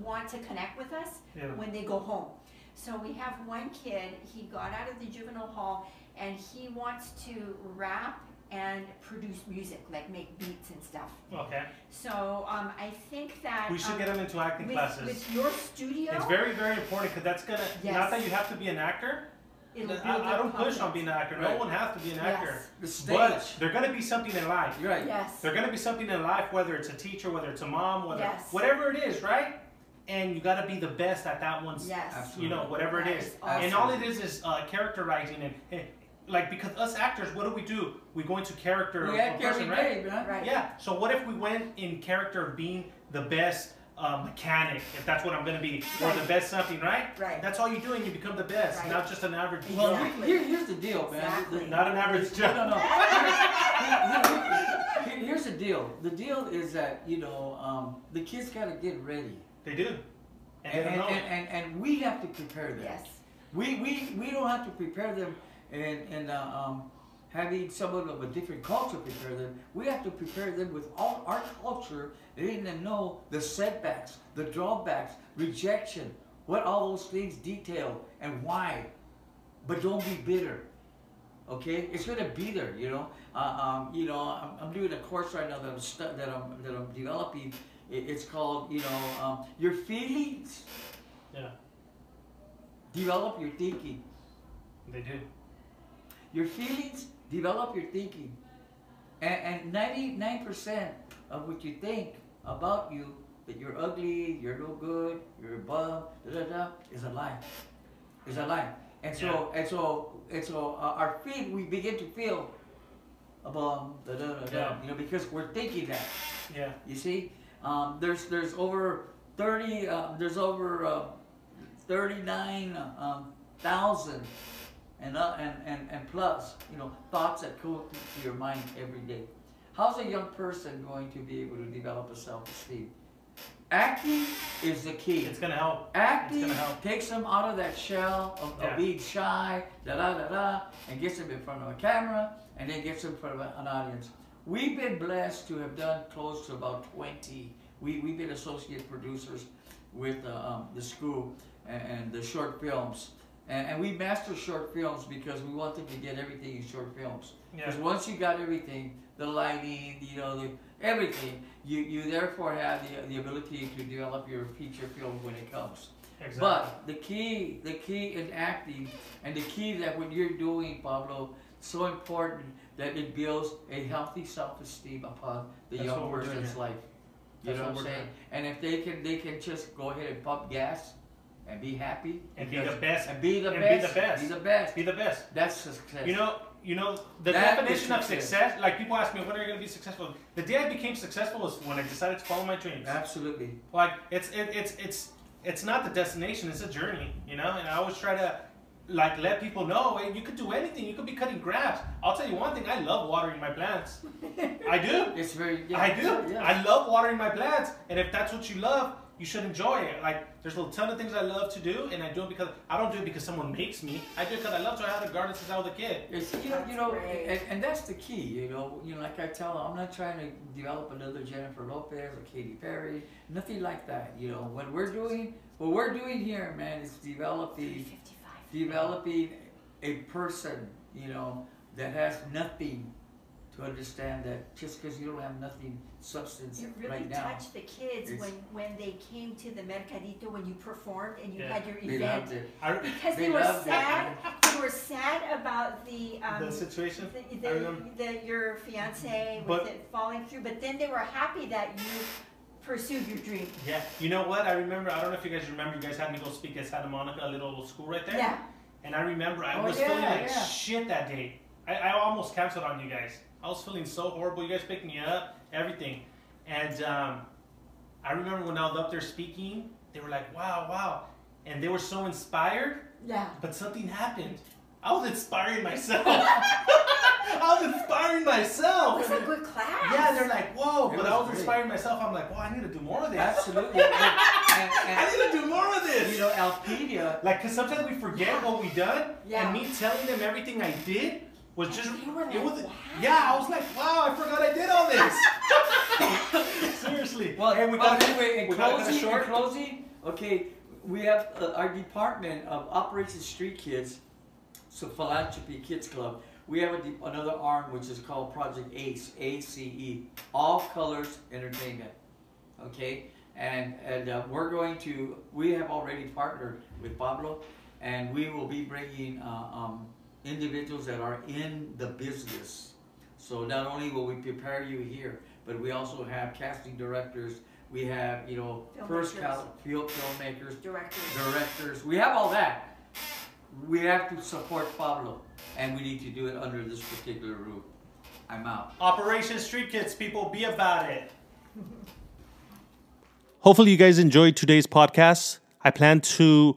want 0.00 0.28
to 0.30 0.38
connect 0.38 0.78
with 0.78 0.92
us 0.92 1.18
Yeah. 1.36 1.46
when 1.54 1.72
they 1.72 1.82
go 1.84 1.98
home. 1.98 2.26
So 2.74 2.96
we 2.96 3.12
have 3.14 3.34
one 3.46 3.70
kid, 3.70 4.14
he 4.32 4.42
got 4.44 4.72
out 4.72 4.88
of 4.90 4.98
the 5.00 5.06
juvenile 5.06 5.48
hall 5.48 5.90
and 6.16 6.36
he 6.38 6.68
wants 6.68 7.10
to 7.26 7.56
rap 7.76 8.20
and 8.52 8.84
produce 9.00 9.38
music, 9.48 9.80
like 9.90 10.10
make 10.10 10.38
beats 10.38 10.70
and 10.70 10.82
stuff. 10.82 11.10
Okay. 11.32 11.62
So 11.90 12.44
um, 12.48 12.70
I 12.78 12.90
think 13.10 13.42
that 13.42 13.68
We 13.70 13.78
should 13.78 13.92
um, 13.92 13.98
get 13.98 14.08
them 14.08 14.20
into 14.20 14.38
acting 14.38 14.66
with, 14.66 14.76
classes. 14.76 15.06
with 15.06 15.32
your 15.34 15.50
studio, 15.50 16.12
It's 16.14 16.26
very, 16.26 16.52
very 16.52 16.74
important 16.76 17.10
because 17.14 17.24
that's 17.24 17.44
gonna. 17.44 17.64
Yes. 17.82 17.94
Not 17.94 18.10
that 18.10 18.22
you 18.24 18.30
have 18.30 18.48
to 18.50 18.54
be 18.56 18.68
an 18.68 18.76
actor. 18.76 19.28
it'll 19.74 19.88
build 19.88 20.00
I, 20.04 20.34
I 20.34 20.36
don't 20.36 20.54
push 20.54 20.78
on 20.80 20.92
being 20.92 21.08
an 21.08 21.14
actor. 21.14 21.38
No 21.40 21.56
one 21.56 21.70
has 21.70 21.96
to 21.96 22.02
be 22.06 22.12
an 22.12 22.18
actor. 22.20 22.52
Yes. 22.52 22.68
The 22.80 22.86
stage. 22.86 23.16
But 23.16 23.54
they're 23.58 23.72
gonna 23.72 23.92
be 23.92 24.02
something 24.02 24.34
in 24.36 24.46
life. 24.48 24.76
You're 24.80 24.90
right. 24.90 25.06
Yes. 25.06 25.40
They're 25.40 25.54
gonna 25.54 25.70
be 25.70 25.78
something 25.78 26.08
in 26.08 26.22
life, 26.22 26.52
whether 26.52 26.76
it's 26.76 26.90
a 26.90 26.94
teacher, 26.94 27.30
whether 27.30 27.50
it's 27.50 27.62
a 27.62 27.66
mom, 27.66 28.06
whether 28.08 28.20
Yes. 28.20 28.48
whatever 28.52 28.90
it 28.92 29.02
is, 29.02 29.22
right? 29.22 29.60
And 30.08 30.34
you 30.34 30.40
gotta 30.40 30.66
be 30.66 30.78
the 30.78 30.88
best 30.88 31.26
at 31.26 31.40
that 31.40 31.64
one. 31.64 31.78
Yes. 31.86 32.12
Absolutely. 32.14 32.44
You 32.44 32.48
know, 32.50 32.64
whatever 32.68 33.00
it 33.00 33.04
That 33.06 33.16
is. 33.16 33.26
is 33.28 33.36
awesome. 33.42 33.62
And 33.64 33.74
all 33.74 33.90
it 33.90 34.02
is 34.02 34.20
is 34.20 34.42
uh, 34.44 34.66
characterizing 34.66 35.36
and, 35.42 35.54
and 35.70 35.82
like 36.32 36.50
because 36.50 36.70
us 36.76 36.96
actors, 36.96 37.32
what 37.34 37.44
do 37.44 37.50
we 37.54 37.62
do? 37.62 37.94
We 38.14 38.22
go 38.24 38.38
into 38.38 38.52
character 38.54 39.04
of 39.06 39.12
We 39.12 39.18
a 39.20 39.22
act 39.22 39.42
person, 39.42 39.68
right? 39.68 40.02
day. 40.04 40.24
Right. 40.28 40.44
Yeah. 40.44 40.76
So 40.78 40.98
what 40.98 41.14
if 41.14 41.24
we 41.26 41.34
went 41.34 41.66
in 41.76 42.00
character 42.00 42.44
of 42.46 42.56
being 42.56 42.90
the 43.12 43.20
best 43.20 43.74
uh, 43.98 44.22
mechanic, 44.24 44.78
if 44.96 45.04
that's 45.04 45.24
what 45.24 45.34
I'm 45.34 45.44
gonna 45.44 45.60
be, 45.60 45.84
or 46.02 46.12
the 46.14 46.24
best 46.26 46.48
something, 46.50 46.80
right? 46.80 47.06
Right. 47.20 47.40
That's 47.42 47.60
all 47.60 47.68
you 47.68 47.78
do, 47.78 47.92
and 47.92 48.04
you 48.04 48.10
become 48.10 48.36
the 48.36 48.42
best, 48.42 48.80
Right. 48.80 48.90
not 48.90 49.06
just 49.06 49.22
an 49.22 49.34
average. 49.34 49.62
Well, 49.76 49.94
Exactly. 49.94 50.26
here, 50.26 50.42
here's 50.42 50.66
the 50.66 50.74
deal, 50.74 51.08
man. 51.12 51.22
Exactly. 51.22 51.66
Not 51.66 51.88
an 51.88 51.96
average 51.98 52.32
Joe. 52.34 52.52
No, 52.54 52.68
no, 52.70 52.70
no. 52.70 52.78
Here- 52.78 54.12
here- 55.04 55.16
here- 55.16 55.26
here's 55.26 55.44
the 55.44 55.52
deal. 55.52 55.90
The 56.02 56.10
deal 56.10 56.46
is 56.48 56.72
that 56.72 57.02
you 57.06 57.18
know 57.18 57.58
um, 57.62 57.96
the 58.12 58.22
kids 58.22 58.48
got 58.48 58.64
to 58.64 58.72
get 58.72 58.98
ready, 59.04 59.38
They 59.64 59.74
do, 59.74 59.98
and, 60.64 60.74
and 60.74 60.88
and, 60.88 61.02
and, 61.02 61.26
and, 61.26 61.48
and 61.48 61.80
we 61.80 62.00
have 62.00 62.20
to 62.22 62.28
prepare 62.28 62.68
them. 62.72 62.84
Yes. 62.84 63.06
We, 63.52 63.74
we 63.80 64.14
we 64.18 64.30
don't 64.30 64.48
have 64.48 64.64
to 64.64 64.70
prepare 64.72 65.14
them 65.14 65.36
and 65.72 66.08
and 66.10 66.30
uh, 66.30 66.50
um, 66.54 66.90
having 67.30 67.70
someone 67.70 68.08
of 68.08 68.22
a 68.22 68.26
different 68.26 68.62
culture 68.62 68.96
prepare 68.98 69.36
them. 69.36 69.58
We 69.74 69.86
have 69.86 70.04
to 70.04 70.10
prepare 70.10 70.50
them 70.52 70.72
with 70.72 70.88
all 70.96 71.24
our 71.26 71.42
culture, 71.62 72.12
letting 72.36 72.64
them 72.64 72.84
know 72.84 73.20
the 73.30 73.40
setbacks, 73.40 74.18
the 74.34 74.44
drawbacks, 74.44 75.14
rejection, 75.36 76.14
what 76.46 76.64
all 76.64 76.90
those 76.90 77.06
things 77.06 77.36
detail 77.36 78.04
and 78.20 78.42
why. 78.42 78.86
But 79.66 79.82
don't 79.82 80.04
be 80.04 80.16
bitter. 80.16 80.64
Okay, 81.48 81.88
it's 81.92 82.06
gonna 82.06 82.28
be 82.28 82.50
there. 82.50 82.74
You 82.76 82.90
know, 82.90 83.06
uh, 83.34 83.38
um, 83.38 83.94
you 83.94 84.06
know, 84.06 84.18
I'm, 84.18 84.50
I'm 84.60 84.72
doing 84.72 84.92
a 84.92 84.96
course 84.98 85.34
right 85.34 85.48
now 85.48 85.58
that 85.58 85.70
I'm 85.70 85.80
stu- 85.80 86.14
that 86.16 86.28
I'm 86.28 86.62
that 86.62 86.74
I'm 86.74 86.92
developing. 86.94 87.52
It's 87.90 88.24
called, 88.24 88.72
you 88.72 88.80
know, 88.80 89.22
um, 89.22 89.44
your 89.58 89.72
feelings 89.72 90.62
yeah, 91.34 91.50
develop 92.92 93.40
your 93.40 93.50
thinking. 93.50 94.02
they 94.90 95.00
do. 95.00 95.18
Your 96.32 96.46
feelings 96.46 97.06
develop 97.30 97.74
your 97.76 97.84
thinking. 97.86 98.36
And, 99.20 99.72
and 99.72 99.74
99% 99.74 100.88
of 101.30 101.46
what 101.48 101.64
you 101.64 101.74
think 101.74 102.14
about 102.44 102.90
you, 102.92 103.14
that 103.46 103.56
you're 103.58 103.76
ugly, 103.78 104.38
you're 104.42 104.58
no 104.58 104.74
good, 104.80 105.20
you're 105.40 105.56
a 105.56 105.58
bum, 105.58 106.04
da 106.24 106.40
da 106.40 106.44
da, 106.44 106.66
is 106.90 107.04
a 107.04 107.08
lie. 107.10 107.38
Is 108.26 108.36
a 108.38 108.46
lie. 108.46 108.68
And 109.02 109.16
so, 109.16 109.52
and 109.54 109.66
so, 109.66 110.12
and 110.30 110.44
so, 110.44 110.76
uh, 110.80 110.94
our 110.96 111.18
feet, 111.24 111.50
we 111.50 111.64
begin 111.64 111.98
to 111.98 112.04
feel 112.12 112.50
a 113.44 113.50
bum, 113.50 113.94
da 114.06 114.14
da 114.14 114.26
da 114.26 114.46
da, 114.46 114.52
Yeah. 114.52 114.76
you 114.82 114.88
know, 114.88 114.94
because 114.94 115.26
we're 115.30 115.52
thinking 115.52 115.86
that. 115.86 116.00
Yeah, 116.54 116.72
You 116.86 116.94
see, 116.94 117.32
um, 117.64 117.96
there's 118.00 118.26
there's 118.26 118.54
over 118.54 119.08
thirty 119.36 119.88
uh, 119.88 120.12
there's 120.18 120.36
over 120.38 120.84
uh, 120.86 121.02
thirty 121.88 122.22
nine 122.22 122.76
um, 122.98 123.32
thousand 123.60 124.20
and, 125.02 125.16
uh, 125.16 125.36
and 125.38 125.54
and 125.66 125.88
and 125.90 126.10
plus 126.10 126.54
you 126.70 126.78
know 126.78 126.90
thoughts 127.10 127.42
that 127.42 127.60
go 127.62 127.84
to 127.90 128.24
your 128.24 128.34
mind 128.34 128.62
every 128.80 129.00
day. 129.00 129.22
How's 129.74 129.98
a 129.98 130.04
young 130.04 130.26
person 130.36 130.84
going 130.86 131.10
to 131.12 131.18
be 131.18 131.40
able 131.42 131.56
to 131.56 131.64
develop 131.64 132.10
a 132.12 132.16
self 132.16 132.50
esteem? 132.50 132.90
Acting 133.70 134.26
is 134.62 134.84
the 134.84 134.92
key. 134.92 135.20
it's 135.24 135.38
gonna 135.38 135.56
help. 135.56 135.90
Acting 135.94 136.42
gonna 136.42 136.54
help. 136.54 136.82
takes 136.82 137.08
them 137.08 137.24
out 137.24 137.48
of 137.48 137.56
that 137.56 137.76
shell 137.76 138.38
of, 138.42 138.54
Yeah. 138.60 138.70
of 138.72 138.76
being 138.76 138.98
shy, 138.98 139.64
da 139.86 139.96
da 139.96 140.14
da 140.18 140.28
da, 140.28 140.60
and 140.90 141.00
gets 141.00 141.18
them 141.18 141.30
in 141.30 141.40
front 141.40 141.62
of 141.62 141.68
a 141.68 141.74
camera, 141.74 142.34
and 142.58 142.68
then 142.68 142.82
gets 142.82 143.02
them 143.02 143.12
in 143.12 143.16
front 143.18 143.40
of 143.40 143.40
an 143.58 143.66
audience. 143.66 144.10
We've 144.44 144.76
been 144.76 144.98
blessed 144.98 145.48
to 145.48 145.56
have 145.58 145.76
done 145.76 146.02
close 146.12 146.46
to 146.48 146.52
about 146.54 146.92
20. 146.94 147.54
We, 147.80 148.00
we've 148.00 148.18
been 148.18 148.30
associate 148.30 148.90
producers 148.90 149.46
with 149.92 150.24
uh, 150.26 150.34
um, 150.34 150.68
the 150.74 150.82
school 150.82 151.34
and, 151.66 151.82
and 151.82 152.12
the 152.12 152.22
short 152.22 152.60
films. 152.60 153.12
And, 153.48 153.68
and 153.68 153.80
we 153.80 153.92
master 153.92 154.34
short 154.36 154.72
films 154.72 155.04
because 155.04 155.40
we 155.42 155.52
want 155.54 155.74
them 155.74 155.86
to 155.86 155.96
get 155.96 156.18
everything 156.18 156.56
in 156.56 156.66
short 156.66 156.96
films. 156.96 157.32
Yeah, 157.54 157.66
Because 157.66 157.80
once 157.80 158.08
you 158.08 158.16
got 158.16 158.40
everything, 158.40 158.94
the 159.18 159.26
lighting, 159.26 159.96
you 160.00 160.16
know, 160.16 160.40
the, 160.40 160.48
everything, 160.80 161.42
you, 161.64 161.80
you 161.80 162.10
therefore 162.10 162.54
have 162.54 162.80
the, 162.88 163.08
the 163.08 163.20
ability 163.20 163.68
to 163.76 163.82
develop 163.82 164.28
your 164.28 164.46
feature 164.58 164.86
film 164.98 165.22
when 165.24 165.34
it 165.34 165.50
comes. 165.52 165.88
exactly. 166.20 166.40
But 166.40 166.86
the 166.86 166.94
key, 166.94 167.60
the 167.64 167.74
key 167.74 168.14
in 168.14 168.30
acting, 168.32 168.88
and 169.24 169.34
the 169.34 169.42
key 169.42 169.74
that 169.78 169.98
when 169.98 170.10
you're 170.12 170.30
doing 170.38 170.80
Pablo, 170.82 171.34
so 171.60 171.86
important 171.86 172.46
that 172.76 172.96
it 172.96 173.14
builds 173.14 173.50
a 173.70 173.84
healthy 173.84 174.24
self-esteem 174.24 175.04
upon 175.04 175.46
the 175.70 175.76
That's 175.76 175.86
young 175.86 175.98
doing 176.10 176.12
person's 176.12 176.56
life. 176.56 176.74
You 177.42 177.52
That's 177.52 177.58
know 177.58 177.68
what 177.70 177.78
I'm 177.78 177.84
saying? 177.84 178.08
And 178.30 178.46
if 178.46 178.60
they 178.60 178.78
can, 178.82 179.02
they 179.02 179.16
can 179.16 179.40
just 179.40 179.76
go 179.76 179.90
ahead 179.90 180.10
and 180.10 180.22
pump 180.24 180.50
gas 180.50 180.94
and 181.52 181.60
be 181.60 181.74
happy 181.74 182.20
and 182.36 182.50
be 182.50 182.58
the 182.58 182.76
best. 182.76 183.08
and 183.08 183.20
be 183.20 183.40
the 183.40 183.50
and 183.50 183.60
best. 183.60 183.82
be 183.82 183.88
the 183.88 184.00
best. 184.00 184.22
Be 184.22 184.28
the 184.34 184.40
best. 184.40 184.74
Be 184.74 184.82
the 184.82 184.92
best. 184.92 185.34
That's 185.34 185.56
success. 185.56 186.06
You 186.06 186.14
know, 186.14 186.36
you 186.64 186.74
know 186.74 186.98
the 187.24 187.32
That 187.32 187.56
definition 187.56 187.92
of 187.92 188.04
success. 188.04 188.60
Like 188.60 188.78
people 188.78 188.96
ask 188.96 189.14
me, 189.14 189.20
when 189.20 189.36
are 189.36 189.42
you 189.42 189.48
gonna 189.48 189.60
be 189.60 189.66
successful? 189.66 190.14
The 190.34 190.42
day 190.42 190.56
I 190.56 190.68
became 190.68 190.96
successful 190.96 191.40
was 191.40 191.54
when 191.64 191.78
I 191.78 191.82
decided 191.82 192.18
to 192.20 192.24
follow 192.24 192.44
my 192.44 192.56
dreams. 192.56 192.86
Absolutely. 192.88 193.50
Like 193.72 193.92
it's 194.10 194.30
it, 194.30 194.50
it's 194.52 194.74
it's 194.76 195.10
it's 195.44 195.64
not 195.64 195.84
the 195.84 195.90
destination; 195.90 196.48
it's 196.48 196.62
a 196.62 196.68
journey, 196.68 197.12
you 197.28 197.36
know. 197.36 197.56
And 197.58 197.68
I 197.68 197.76
always 197.76 197.98
try 197.98 198.14
to 198.14 198.40
like 198.88 199.18
let 199.18 199.40
people 199.40 199.66
know, 199.66 199.96
hey, 199.96 200.12
you 200.12 200.22
could 200.22 200.36
do 200.36 200.52
anything. 200.52 200.84
You 200.86 200.94
could 200.94 201.06
be 201.06 201.14
cutting 201.14 201.38
grass. 201.38 201.80
I'll 202.02 202.16
tell 202.16 202.28
you 202.28 202.36
one 202.36 202.54
thing: 202.54 202.68
I 202.68 202.80
love 202.80 203.08
watering 203.08 203.40
my 203.40 203.50
plants. 203.50 203.98
I 204.70 204.78
do. 204.78 205.12
It's 205.16 205.34
very. 205.34 205.64
Yeah, 205.68 205.80
I 205.80 205.90
do. 205.90 206.32
yeah. 206.32 206.42
I 206.42 206.62
love 206.62 206.90
watering 206.90 207.18
my 207.18 207.30
plants, 207.30 207.70
and 207.88 207.98
if 207.98 208.12
that's 208.12 208.32
what 208.32 208.48
you 208.48 208.60
love, 208.60 208.94
you 209.18 209.26
should 209.26 209.44
enjoy 209.44 209.80
it. 209.80 210.02
Like 210.02 210.42
there's 210.42 210.56
a 210.56 210.64
ton 210.70 210.88
of 210.90 210.98
things 210.98 211.14
I 211.14 211.22
love 211.22 211.52
to 211.54 211.60
do, 211.60 211.88
and 211.92 212.02
I 212.02 212.12
do 212.12 212.22
it 212.24 212.28
because 212.28 212.48
I 212.68 212.76
don't 212.78 212.90
do 212.92 212.98
it 212.98 213.04
because 213.04 213.22
someone 213.22 213.52
makes 213.52 213.82
me. 213.82 214.02
I 214.16 214.24
do 214.24 214.34
it 214.34 214.38
because 214.38 214.54
I 214.54 214.58
love 214.58 214.78
to. 214.80 214.86
I 214.86 214.90
had 214.90 215.08
a 215.08 215.12
garden 215.12 215.34
since 215.34 215.50
I 215.50 215.58
was 215.58 215.66
a 215.66 215.70
kid. 215.70 216.02
It's, 216.10 216.34
you 216.44 216.50
know, 216.50 216.64
you 216.68 216.76
know, 216.76 216.92
and, 216.92 217.40
and 217.48 217.62
that's 217.62 217.82
the 217.82 217.94
key. 217.94 218.20
You 218.20 218.48
know, 218.48 218.80
you 218.84 218.94
know, 218.94 219.00
like 219.00 219.18
I 219.20 219.28
tell 219.28 219.54
them, 219.54 219.66
I'm 219.70 219.76
not 219.76 219.92
trying 219.92 220.18
to 220.18 220.26
develop 220.56 220.92
another 220.92 221.22
Jennifer 221.22 221.62
Lopez 221.62 222.10
or 222.12 222.22
Katy 222.32 222.56
Perry, 222.60 223.02
nothing 223.28 223.60
like 223.60 223.86
that. 223.86 224.14
You 224.18 224.30
know, 224.30 224.50
what 224.52 224.72
we're 224.72 224.90
doing, 224.90 225.34
what 225.58 225.70
we're 225.70 225.92
doing 225.92 226.24
here, 226.24 226.54
man, 226.56 226.80
is 226.80 226.92
developing, 226.94 227.86
developing 228.52 229.30
a 229.82 229.94
person, 230.10 230.68
you 230.94 231.08
know, 231.08 231.46
that 231.76 231.92
has 231.92 232.16
nothing 232.32 232.92
to 233.56 233.62
understand 233.62 234.24
that 234.24 234.54
just 234.56 234.80
because 234.82 234.98
you 234.98 235.06
don't 235.06 235.20
have 235.20 235.38
nothing 235.40 235.78
substance 236.00 236.62
It 236.62 236.70
really 236.78 236.90
right 236.90 237.10
now, 237.10 237.22
touched 237.22 237.52
the 237.52 237.60
kids 237.60 238.10
It's- 238.10 238.20
when, 238.20 238.32
when 238.52 238.76
they 238.78 238.96
came 239.12 239.36
to 239.36 239.50
the 239.50 239.62
Mercadito 239.62 240.30
when 240.30 240.46
you 240.46 240.54
performed 240.54 241.16
and 241.22 241.34
you 241.34 241.40
Yeah. 241.40 241.52
had 241.52 241.66
your 241.66 241.76
they 241.76 241.96
event. 241.96 242.20
loved 242.20 242.32
it. 242.32 242.50
I, 242.62 242.72
Because 242.72 243.16
They 243.16 243.24
they, 243.26 243.30
were 243.30 243.40
loved 243.40 243.66
it. 243.66 243.70
sad. 243.70 244.16
They 244.54 244.60
were 244.60 244.70
sad 244.70 245.40
about 245.40 245.84
the 245.86 246.18
um, 246.22 246.44
the 246.46 246.50
situation. 246.52 247.10
the, 247.12 247.48
I 247.48 247.52
the, 247.52 247.60
remember. 247.60 247.88
the, 247.96 248.26
your 248.26 248.56
fiance 248.56 249.38
with 249.40 249.46
But- 249.46 249.66
it 249.66 249.86
falling 249.92 250.24
through, 250.26 250.42
but 250.42 250.60
then 250.60 250.78
they 250.78 250.88
were 250.88 250.98
happy 250.98 251.46
that 251.46 251.72
you 251.76 252.00
pursued 252.62 253.06
your 253.06 253.18
dream. 253.18 253.46
Yeah, 253.66 253.82
you 254.00 254.08
know 254.08 254.22
what? 254.26 254.46
I 254.46 254.52
remember. 254.52 254.90
I 254.90 255.00
don't 255.02 255.10
know 255.12 255.18
if 255.18 255.24
you 255.24 255.30
guys 255.36 255.48
remember. 255.50 255.76
You 255.76 255.82
guys 255.82 255.98
had 255.98 256.10
me 256.12 256.18
go 256.18 256.30
speak 256.30 256.56
at 256.56 256.66
Santa 256.66 256.88
Monica, 256.88 257.26
a 257.26 257.28
little 257.28 257.66
school 257.66 257.86
right 257.86 258.04
there. 258.06 258.16
Yeah. 258.16 258.38
And 258.84 258.94
I 258.96 259.02
remember 259.02 259.44
I 259.44 259.60
Oh, 259.60 259.64
was 259.64 259.78
yeah, 259.78 259.88
feeling 259.88 260.04
like 260.04 260.26
yeah. 260.28 260.44
shit 260.44 260.88
that 260.88 261.08
day. 261.08 261.38
I, 261.68 261.74
I 261.74 261.92
almost 261.92 262.34
canceled 262.34 262.64
on 262.64 262.80
you 262.80 262.88
guys. 262.90 263.18
I 263.42 263.48
was 263.48 263.62
feeling 263.64 263.84
so 263.84 264.10
horrible. 264.10 264.42
You 264.42 264.48
guys 264.50 264.62
picked 264.66 264.84
me 264.84 264.98
up, 264.98 265.38
everything. 265.52 266.02
And 266.46 266.82
um, 266.84 267.20
I 268.04 268.12
remember 268.12 268.46
when 268.46 268.56
I 268.58 268.70
was 268.70 268.78
up 268.78 268.90
there 268.90 269.00
speaking, 269.00 269.70
they 269.92 270.00
were 270.00 270.08
like, 270.08 270.34
wow, 270.34 270.66
wow. 270.70 271.04
And 271.46 271.62
they 271.62 271.68
were 271.68 271.78
so 271.78 272.06
inspired, 272.06 272.80
Yeah. 273.06 273.28
but 273.40 273.54
something 273.54 273.88
happened. 273.88 274.38
I 274.82 274.92
was 274.92 275.08
inspiring 275.10 275.62
myself. 275.62 276.04
I 276.06 277.58
was 277.60 277.72
inspiring 277.74 278.24
myself. 278.24 278.98
It 278.98 279.02
myself. 279.02 279.10
was 279.10 279.22
a 279.22 279.24
good 279.26 279.44
class. 279.44 279.92
Yeah, 279.92 280.12
they're 280.12 280.28
like, 280.28 280.56
whoa. 280.56 280.88
It 280.92 280.96
But 280.96 281.04
was 281.04 281.06
I 281.12 281.18
was 281.18 281.26
great. 281.28 281.38
inspiring 281.38 281.68
myself. 281.68 282.02
I'm 282.02 282.12
like, 282.12 282.30
well, 282.30 282.40
I 282.40 282.54
need 282.54 282.62
to 282.62 282.68
do 282.68 282.80
more 282.80 283.00
of 283.04 283.10
this. 283.10 283.20
Absolutely. 283.20 283.80
and, 283.82 283.92
and, 283.92 284.70
I 284.98 285.08
and, 285.08 285.32
need 285.32 285.32
to 285.32 285.44
do 285.44 285.46
more 285.50 285.66
of 285.76 285.82
this. 285.84 286.12
you 286.12 286.18
know, 286.20 286.30
Alpedia, 286.30 287.22
Like, 287.24 287.42
cause 287.42 287.52
sometimes 287.52 287.88
we 287.88 287.94
forget 287.96 288.42
what 288.44 288.60
we 288.62 288.68
done, 288.70 289.14
Yeah. 289.26 289.44
and 289.48 289.52
me 289.52 289.68
telling 289.78 290.04
them 290.06 290.20
everything 290.20 290.62
I 290.62 290.72
did 290.84 291.22
was 291.56 291.76
just. 291.76 291.90
You 292.04 292.12
were 292.12 292.30
it 292.30 292.42
was. 292.42 292.62
wow. 292.62 292.72
Yeah, 293.00 293.32
I 293.32 293.38
was 293.38 293.48
like, 293.50 293.76
wow, 293.76 294.08
I 294.08 294.14
forgot 294.14 294.42
I 294.42 294.52
did 294.52 294.70
all 294.70 294.88
this. 294.90 295.14
Seriously. 296.80 297.34
Well, 297.38 297.54
hey, 297.54 297.66
we 297.66 297.78
well, 297.78 297.98
got 297.98 298.02
anyway, 298.02 298.44
in 298.44 298.48
we 298.48 298.56
gotta 298.56 298.82
cut 298.82 298.94
it 298.94 299.00
closing, 299.00 299.20
in 299.20 299.24
closing, 299.24 299.84
okay, 300.06 300.46
we 300.84 301.00
have 301.02 301.28
uh, 301.40 301.52
our 301.52 301.68
department 301.68 302.46
of 302.46 302.68
Operation 302.70 303.20
Street 303.20 303.58
Kids 303.58 304.00
so 304.72 304.88
Philanthropy 304.88 305.58
Kids 305.58 305.86
Club. 305.86 306.22
We 306.48 306.60
have 306.60 306.74
a, 306.74 307.04
another 307.04 307.32
arm 307.32 307.72
which 307.72 307.88
is 307.88 307.98
called 307.98 308.32
Project 308.32 308.68
ACE, 308.74 309.12
A-C-E, 309.18 310.06
All 310.34 310.60
Colors 310.72 311.18
Entertainment. 311.30 311.90
Okay, 312.66 313.06
and 313.36 313.74
and 313.84 314.08
uh, 314.08 314.22
we're 314.30 314.50
going 314.50 314.78
to. 314.78 315.16
We 315.32 315.52
have 315.52 315.70
already 315.70 316.04
partnered 316.04 316.62
with 316.80 316.98
Pablo, 316.98 317.42
and 317.80 318.14
we 318.14 318.30
will 318.30 318.46
be 318.46 318.62
bringing 318.62 319.20
uh, 319.20 319.50
um, 319.52 319.86
individuals 320.24 320.86
that 320.86 321.00
are 321.00 321.20
in 321.28 321.74
the 321.78 321.86
business. 321.86 322.72
So 323.18 323.44
not 323.44 323.66
only 323.66 323.90
will 323.90 324.06
we 324.06 324.14
prepare 324.16 324.62
you 324.64 324.78
here, 324.80 325.20
but 325.46 325.58
we 325.60 325.70
also 325.70 326.04
have 326.04 326.34
casting 326.34 326.76
directors. 326.76 327.34
We 327.70 327.84
have 327.86 328.28
you 328.28 328.36
know 328.36 328.66
first 328.86 329.14
Filmmakers. 329.16 329.20
cal- 329.20 329.54
field 329.64 329.90
filmmakers, 329.90 330.62
Directors. 330.62 331.14
directors. 331.16 331.84
We 331.84 331.96
have 331.96 332.16
all 332.16 332.30
that. 332.30 332.76
We 333.68 333.80
have 333.80 334.08
to 334.14 334.22
support 334.22 334.66
Pablo, 334.78 335.20
and 335.58 335.74
we 335.76 335.82
need 335.82 336.00
to 336.00 336.10
do 336.10 336.26
it 336.26 336.36
under 336.36 336.62
this 336.64 336.80
particular 336.80 337.34
roof. 337.34 337.62
I'm 338.28 338.46
out. 338.46 338.72
Operation 338.80 339.38
Street 339.38 339.70
Kids, 339.70 339.94
people, 339.94 340.28
be 340.30 340.44
about 340.44 340.90
it. 340.90 341.10
Hopefully, 343.40 343.70
you 343.72 343.76
guys 343.76 343.98
enjoyed 343.98 344.36
today's 344.36 344.66
podcast. 344.66 345.38
I 345.64 345.70
plan 345.70 346.00
to 346.00 346.56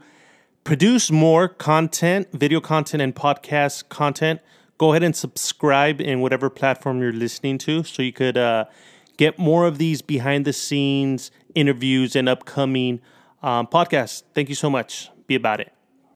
produce 0.65 1.11
more 1.11 1.47
content, 1.47 2.27
video 2.33 2.59
content, 2.59 3.01
and 3.01 3.15
podcast 3.15 3.87
content. 3.87 4.41
Go 4.77 4.91
ahead 4.91 5.03
and 5.03 5.15
subscribe 5.15 6.01
in 6.01 6.19
whatever 6.19 6.49
platform 6.49 6.99
you're 6.99 7.13
listening 7.13 7.57
to 7.59 7.83
so 7.83 8.01
you 8.01 8.11
could 8.11 8.35
uh, 8.35 8.65
get 9.15 9.39
more 9.39 9.65
of 9.65 9.77
these 9.77 10.01
behind 10.01 10.43
the 10.43 10.51
scenes 10.51 11.31
interviews 11.53 12.15
and 12.15 12.27
upcoming 12.27 12.99
um, 13.41 13.67
podcasts. 13.67 14.23
Thank 14.33 14.49
you 14.49 14.55
so 14.55 14.69
much. 14.69 15.09
Be 15.27 15.35
about 15.35 15.61
it. 15.61 15.74